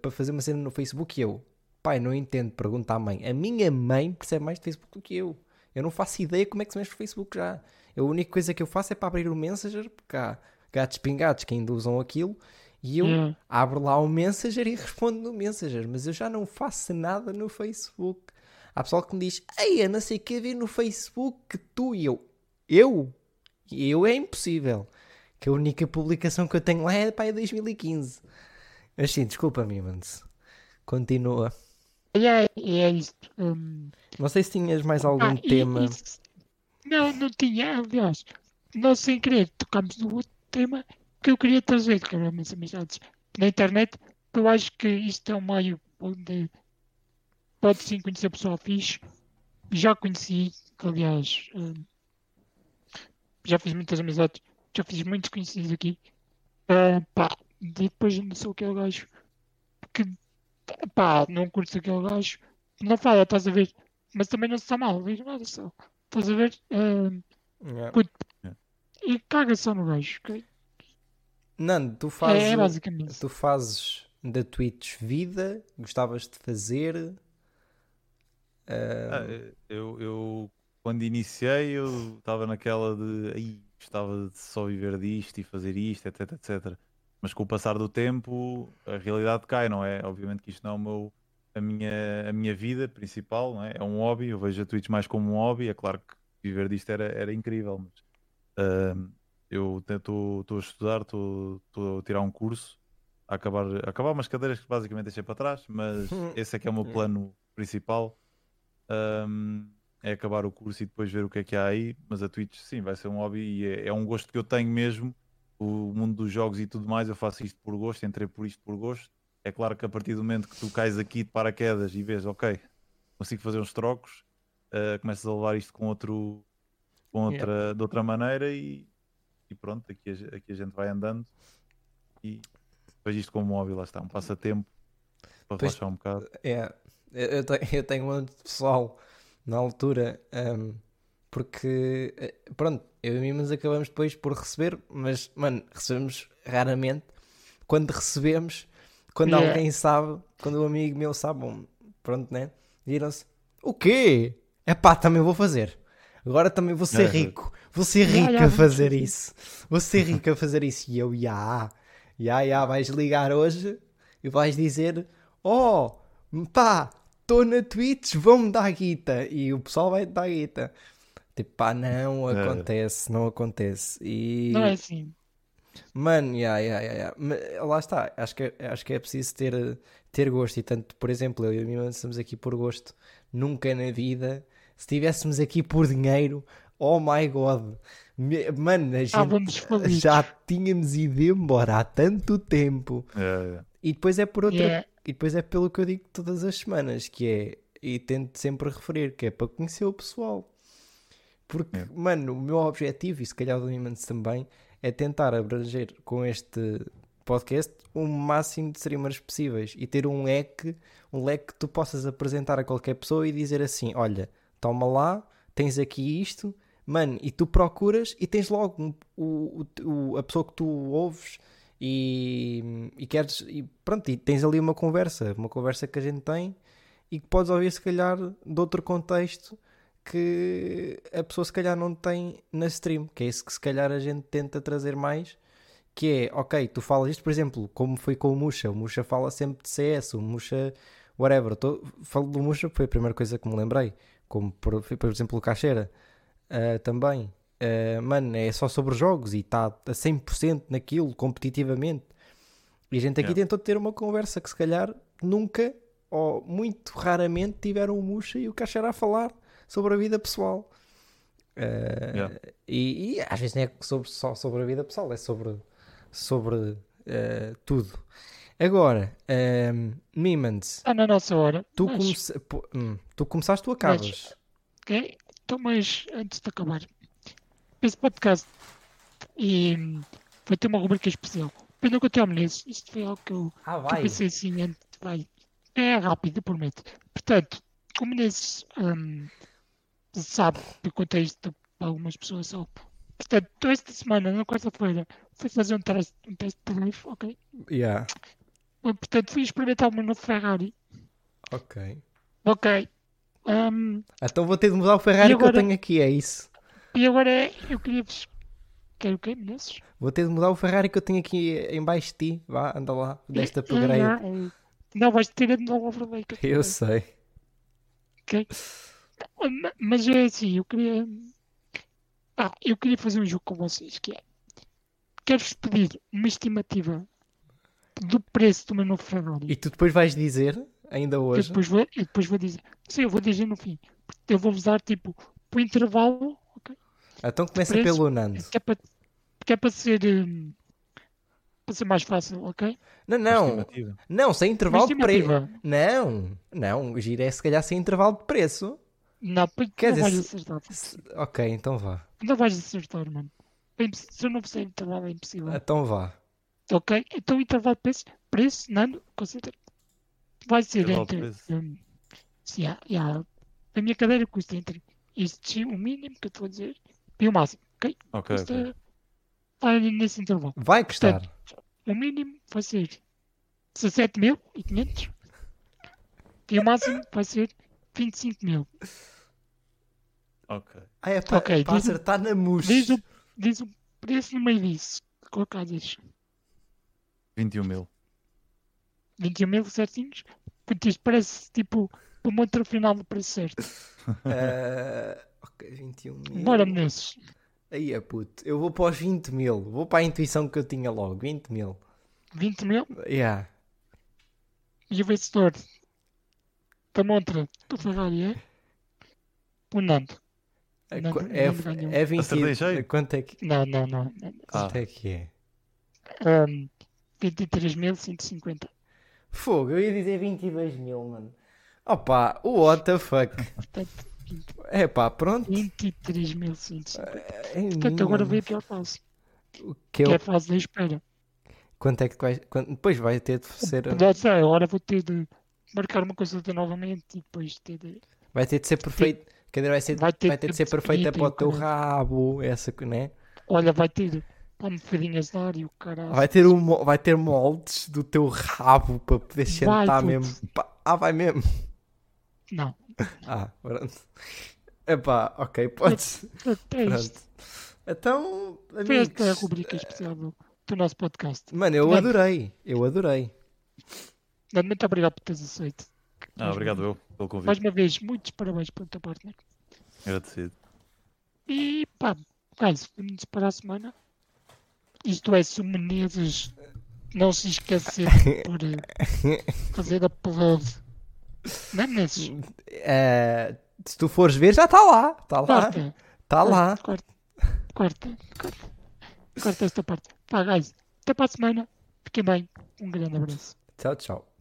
[0.00, 1.44] para fazer uma cena no Facebook e eu.
[1.82, 3.24] Pai, não entendo, pergunta à mãe.
[3.26, 5.36] A minha mãe percebe mais de Facebook do que eu.
[5.74, 7.60] Eu não faço ideia como é que se mexe no Facebook já.
[7.96, 10.38] A única coisa que eu faço é para abrir o Messenger, porque há
[10.76, 12.36] gatos pingados que ainda usam aquilo,
[12.82, 13.34] e eu hum.
[13.48, 17.48] abro lá o Messenger e respondo no Messenger, mas eu já não faço nada no
[17.48, 18.20] Facebook.
[18.74, 21.56] Há pessoal que me diz, ei, eu não sei o que ver no Facebook que
[21.56, 22.22] tu e eu.
[22.68, 23.12] Eu?
[23.72, 24.86] Eu é impossível.
[25.40, 28.20] Que a única publicação que eu tenho lá é para 2015.
[28.96, 30.22] Mas sim, desculpa-me, Mans.
[30.84, 31.52] Continua.
[32.12, 33.30] É, é isto.
[33.38, 33.90] Um...
[34.18, 35.84] Não sei se tinhas mais algum ah, tema.
[35.86, 36.20] Isso...
[36.84, 38.24] Não, não tinha, aliás.
[38.74, 40.84] Nós sem querer tocamos no outro tema
[41.22, 43.00] que eu queria trazer, que eram as amizades
[43.38, 43.98] na internet.
[44.32, 46.50] Eu acho que isto é um meio onde
[47.60, 49.00] pode sim conhecer pessoal fixe.
[49.72, 51.84] Já conheci, aliás, uh,
[53.44, 54.40] já fiz muitas amizades,
[54.76, 55.98] já fiz muitos conhecidos aqui.
[56.68, 57.28] Uh, pá,
[57.60, 59.08] depois ainda sou aquele gajo
[59.92, 60.04] que,
[60.94, 62.38] pá, não curto aquele gajo,
[62.82, 63.72] não fala, estás a ver,
[64.14, 65.72] mas também não se está mal, vejo nada só,
[66.04, 66.54] estás a ver?
[66.70, 67.22] Uh,
[67.64, 67.92] yeah.
[69.02, 70.44] E caga só no gajo, ok?
[71.58, 77.14] Nando, tu fazes, é, é tu fazes da Twitch vida, gostavas de fazer,
[78.68, 79.26] ah,
[79.68, 80.50] eu, eu,
[80.82, 86.06] quando iniciei, eu estava naquela de aí gostava de só viver disto e fazer isto,
[86.06, 86.76] etc, etc.
[87.20, 90.04] Mas com o passar do tempo, a realidade cai, não é?
[90.04, 91.12] Obviamente que isto não é o meu,
[91.54, 93.74] a, minha, a minha vida principal, não é?
[93.76, 95.68] É um hobby, eu vejo a Twitch mais como um hobby.
[95.68, 98.05] É claro que viver disto era, era incrível, mas
[98.58, 99.10] uh,
[99.50, 101.60] eu estou a estudar, estou
[101.98, 102.78] a tirar um curso,
[103.28, 106.66] a acabar, a acabar umas cadeiras que basicamente deixei para trás, mas esse é que
[106.66, 108.18] é o meu plano principal
[108.88, 109.66] um,
[110.02, 111.96] é acabar o curso e depois ver o que é que há aí.
[112.08, 114.44] Mas a Twitch, sim, vai ser um hobby e é, é, um gosto que eu
[114.44, 115.14] tenho mesmo.
[115.58, 118.60] O mundo dos jogos e tudo mais, eu faço isto por gosto, entrei por isto
[118.62, 119.10] por gosto.
[119.42, 122.26] É claro que a partir do momento que tu cais aqui de paraquedas e vês,
[122.26, 122.60] ok,
[123.16, 124.24] consigo fazer uns trocos,
[124.72, 126.44] uh, começas a levar isto com outro
[127.16, 127.72] com outra, yeah.
[127.72, 128.86] de outra maneira e,
[129.48, 131.24] e pronto, aqui a, aqui a gente vai andando
[132.22, 132.42] e
[133.02, 134.66] vejo isto como um hobby, lá está, um passatempo
[135.48, 136.28] para pois, relaxar um bocado.
[136.44, 136.74] É,
[137.14, 138.98] eu, tenho, eu tenho um pessoal
[139.46, 140.20] na altura
[140.58, 140.74] um,
[141.30, 147.06] Porque, eh, pronto, eu e mim mas acabamos depois por receber, mas, mano, recebemos raramente.
[147.66, 148.68] Quando recebemos,
[149.14, 149.48] quando Yeah.
[149.48, 151.64] alguém sabe, quando um amigo meu sabe, bom,
[152.02, 152.50] pronto, né?
[152.84, 153.24] Viram-se,
[153.62, 154.34] o quê?
[154.66, 155.78] É pá, também vou fazer.
[156.26, 157.06] Agora também vou ser É.
[157.06, 157.52] rico.
[157.72, 159.32] Vou ser rico a fazer isso.
[159.70, 160.90] Vou ser rico a fazer isso.
[160.90, 161.70] E eu, ya,
[162.18, 163.78] ya, ya, vais ligar hoje
[164.24, 165.06] e vais dizer,
[165.42, 165.92] oh,
[166.52, 169.26] pá, estou na Twitch, vão-me dar guita.
[169.26, 170.72] E o pessoal vai te dar guita.
[171.36, 172.42] Tipo, pá, não É.
[172.42, 173.98] acontece, não acontece.
[174.02, 174.52] E...
[174.52, 175.12] Não é assim.
[175.92, 177.64] Mano, yeah, yeah, yeah, yeah.
[177.64, 178.12] Lá está.
[178.16, 179.78] Acho que, é- acho que é preciso ter,
[180.12, 180.56] ter gosto.
[180.58, 182.94] E tanto, por exemplo, eu e a minha irmã estamos aqui por gosto.
[183.32, 184.46] Nunca na vida,
[184.76, 186.44] se estivéssemos aqui por dinheiro,
[186.78, 187.74] oh my god,
[188.58, 190.00] mano, a gente falidos.
[190.00, 193.04] já tínhamos ido embora há tanto tempo.
[193.16, 193.64] É, é.
[193.82, 194.58] E depois é por outra.
[194.60, 194.86] Yeah.
[195.04, 198.68] E depois é pelo que eu digo todas as semanas, que é, e tento sempre
[198.70, 200.50] referir, que é para conhecer o pessoal.
[201.46, 201.86] Porque, É.
[201.94, 204.46] mano, o meu objetivo, e se calhar o do Imans também,
[204.82, 206.84] é tentar abranger com este
[207.24, 210.76] podcast o máximo de streamers possíveis e ter um leque,
[211.12, 214.28] um leque que tu possas apresentar a qualquer pessoa e dizer assim: olha,
[214.66, 215.22] toma lá,
[215.54, 216.54] tens aqui isto,
[216.86, 221.38] mano, e tu procuras e tens logo o, o- a pessoa que tu ouves
[221.80, 226.20] e, e queres, e pronto, e tens ali uma conversa, uma conversa que a gente
[226.20, 226.54] tem
[227.10, 229.58] e que podes ouvir se calhar de outro contexto
[230.04, 233.90] que a pessoa se calhar não tem na stream, que é isso que se calhar
[233.90, 235.36] a gente tenta trazer mais,
[235.94, 239.02] que é, ok, tu falas isto, por exemplo, como foi com o Musha, o Musha
[239.02, 240.72] fala sempre de CS, o Musha,
[241.18, 243.94] whatever, tô, falo do Musha, foi a primeira coisa que me lembrei,
[244.28, 245.90] como por, por exemplo o Caixeira,
[246.50, 252.04] ah, também, Ah, mano, é só sobre jogos e está a 100% naquilo, competitivamente,
[252.92, 253.42] e a gente aqui Yeah.
[253.42, 255.74] tentou ter uma conversa que se calhar nunca,
[256.10, 259.32] ou muito raramente, tiveram o Musha e o Caixeira a falar
[259.66, 260.70] sobre a vida pessoal.
[261.56, 262.40] Uh, Yeah.
[262.68, 265.56] e, e às vezes não é sobre- só sobre a vida pessoal, é sobre,
[266.12, 266.76] sobre uh,
[267.64, 267.98] tudo.
[268.58, 269.16] Agora,
[269.74, 271.64] um, Mimans, Está na nossa hora.
[271.74, 272.40] tu, mas, comece-
[272.74, 274.34] hum, tu começaste, tu acabas.
[274.82, 275.16] ok?
[275.44, 276.82] Então, mas antes de acabar,
[277.82, 278.46] esse podcast
[279.36, 279.76] e
[280.46, 281.52] vai ter uma rubrica especial.
[281.80, 282.70] Pena que eu tenho amnésia.
[282.70, 284.78] Isto foi algo que eu, Ah, que eu pensei assim antes.
[285.00, 285.26] Vai.
[285.74, 286.82] É rápido, eu prometo.
[287.12, 287.62] Portanto,
[287.98, 289.28] como nesses hum,
[290.14, 292.66] sabe do contexto para algumas pessoas só.
[293.18, 297.38] Portanto, esta semana, na quarta-feira, fui fazer um teste, um teste de drive, ok?
[297.70, 298.06] Yeah.
[298.82, 300.74] Portanto, fui experimentar o meu novo Ferrari.
[301.52, 302.02] Ok.
[302.44, 302.88] Ok.
[303.46, 306.10] Hum, Então vou ter de mudar o Ferrari E que eu agora- tenho aqui, é
[306.10, 306.50] isso.
[306.94, 308.26] e agora eu queria vos.
[308.98, 309.78] Quero o quê, Menezes?
[310.00, 312.42] Vou ter de mudar o Ferrari que eu tenho aqui em baixo de ti.
[312.48, 313.60] Vá, anda lá, desta.
[313.60, 314.00] É, é,
[314.46, 314.50] é.
[314.94, 316.24] Não, vais ter de novo overlay.
[316.24, 317.04] que Eu sei.
[318.22, 318.46] Ok?
[319.50, 321.06] Ma- Mas é assim, eu queria.
[322.38, 324.16] Ah, eu queria fazer um jogo com vocês, que é.
[325.24, 327.06] Quero-vos pedir uma estimativa
[328.00, 329.46] do preço do meu novo Ferrari.
[329.48, 330.58] E tu depois vais dizer,
[330.90, 332.60] ainda hoje, depois, vou, depois vou dizer.
[332.88, 333.78] Sim, eu vou dizer no fim.
[334.28, 335.14] Eu vou-vos dar tipo
[335.54, 336.76] o intervalo, ok?
[337.24, 338.42] então começa preço- pelo Nando.
[338.50, 338.76] Que é para,
[339.44, 340.04] que é para ser.
[340.04, 340.52] hum,
[341.64, 342.78] para ser mais fácil, ok?
[343.08, 343.66] Não, não,
[344.08, 345.28] não, sem intervalo de preço.
[345.62, 348.78] Não, não, o giro é se calhar sem intervalo de preço.
[349.20, 350.60] Não, Quer não dizer, vais acertar.
[350.70, 352.06] Se- Ok, então vá.
[352.22, 353.30] Não vais acertar, mano.
[353.78, 355.52] É Se eu não fizer intervalo, é impossível.
[355.52, 356.12] Então vá.
[356.70, 357.04] Ok?
[357.14, 359.56] Então o intervalo de preço, preço, Nando, considera.
[360.46, 361.32] Vai ser entre.
[361.50, 361.76] hum,
[362.44, 363.24] se há, há-
[363.74, 364.82] a minha cadeira custa entre
[365.16, 366.76] este, o mínimo que eu estou a dizer,
[367.18, 367.96] e o máximo, ok?
[368.12, 368.60] Ok, Custa.
[368.60, 368.74] ok.
[369.60, 370.54] Vai nesse intervalo.
[370.56, 371.20] Vai custar.
[371.86, 372.88] O mínimo vai ser
[373.74, 375.10] 17.500
[376.50, 377.50] e o máximo vai ser
[377.94, 378.66] 25 mil.
[380.48, 380.80] Ok.
[381.02, 382.68] Ah, é para Ok, diz- acertar na mousse.
[382.68, 383.02] Diz o,
[383.36, 383.68] diz o
[384.00, 385.00] preço no meio disso.
[385.30, 385.96] Colocadas
[387.36, 387.88] 21 mil.
[389.18, 390.24] 21 mil certinhos.
[390.64, 391.90] Porque isto parece tipo
[392.24, 393.64] o monte final do preço certo.
[394.24, 396.44] Ah, ok, 21 mil.
[396.44, 397.18] Bora nesses.
[397.72, 398.44] Aí é puto.
[398.46, 399.62] Eu vou para os 20 mil.
[399.62, 401.16] Vou para a intuição que eu tinha logo.
[401.16, 401.76] 20 mil.
[402.32, 403.48] 20 mil Yeah.
[404.90, 405.52] e o vencedor
[406.94, 408.42] da montra do Ferrari é
[409.74, 410.14] o Nando.
[410.90, 412.20] É, não é, é 20.
[412.20, 412.84] Acertei cheio?
[412.84, 414.04] Quanto é que, Não, não, não.
[414.04, 414.34] não.
[414.48, 414.62] Ah.
[414.62, 415.28] quanto é, que é?
[416.24, 416.68] Um,
[417.20, 418.68] 23.150.
[419.36, 421.34] Fogo, eu ia dizer 22 mil, mano.
[421.84, 423.32] Opa, what the fuck.
[424.70, 425.50] É pá, pronto.
[425.50, 426.98] 23.150.
[427.54, 428.26] É, Portanto, agora mano.
[428.30, 429.00] veio a pior fase.
[429.52, 431.00] Que Que é a fase da espera.
[431.78, 432.40] quanto é que vais.
[432.50, 433.86] quanto- depois vai ter de ser.
[433.86, 435.26] Não sei, agora vou ter de
[435.74, 438.00] marcar uma coisa novamente e depois ter de.
[438.34, 439.24] Vai ter de ser perfeito.
[439.52, 441.48] cadeira vai, ser, Vai ter vai ter de ser de perfeita para o o teu
[441.50, 443.10] rabo, essa, que- né?
[443.48, 444.22] Olha, vai ter
[444.58, 446.12] de ar e o caralho.
[446.14, 450.06] Vai ter, um, vai ter moldes do teu rabo para poder sentar puto.
[450.06, 450.36] mesmo.
[450.84, 451.42] Ah, vai mesmo.
[452.52, 452.74] Não,
[453.26, 453.92] Ah, pronto.
[454.86, 456.24] Epá, ok, podes.
[456.74, 457.20] é isto.
[457.20, 457.26] Pronto.
[457.88, 459.42] Então, Foi esta a amigos.
[459.42, 460.34] rubrica especial do,
[460.66, 461.54] do nosso podcast.
[461.54, 461.98] Mano, eu Mano.
[462.08, 462.52] adorei.
[462.64, 463.30] Eu adorei.
[464.52, 465.86] Mano, Muito obrigado por teres aceito.
[466.38, 467.60] Ah, obrigado eu pelo Mais convite.
[467.66, 469.34] uma vez, muitos parabéns pela tua parte, né?
[470.04, 470.52] Agradecido.
[471.48, 472.16] E pá,
[472.60, 473.94] guys, vemos para a semana.
[475.06, 476.52] Isto é, se o Menezes
[477.14, 478.08] não se esquecer
[478.44, 480.64] por eh, fazer upload.
[481.72, 482.32] Não é Menezes?
[482.66, 485.16] Eh, se tu fores ver, já está lá.
[485.22, 485.70] Está lá.
[486.22, 486.76] Está lá.
[486.76, 487.04] Corta.
[487.72, 488.08] Corta.
[488.38, 488.66] Corta.
[489.40, 490.08] Corta esta parte.
[490.28, 491.68] Pá, guys, até para a semana.
[492.04, 492.48] Fiquem bem.
[492.80, 493.56] Um grande abraço.
[493.78, 494.35] Tchau, tchau.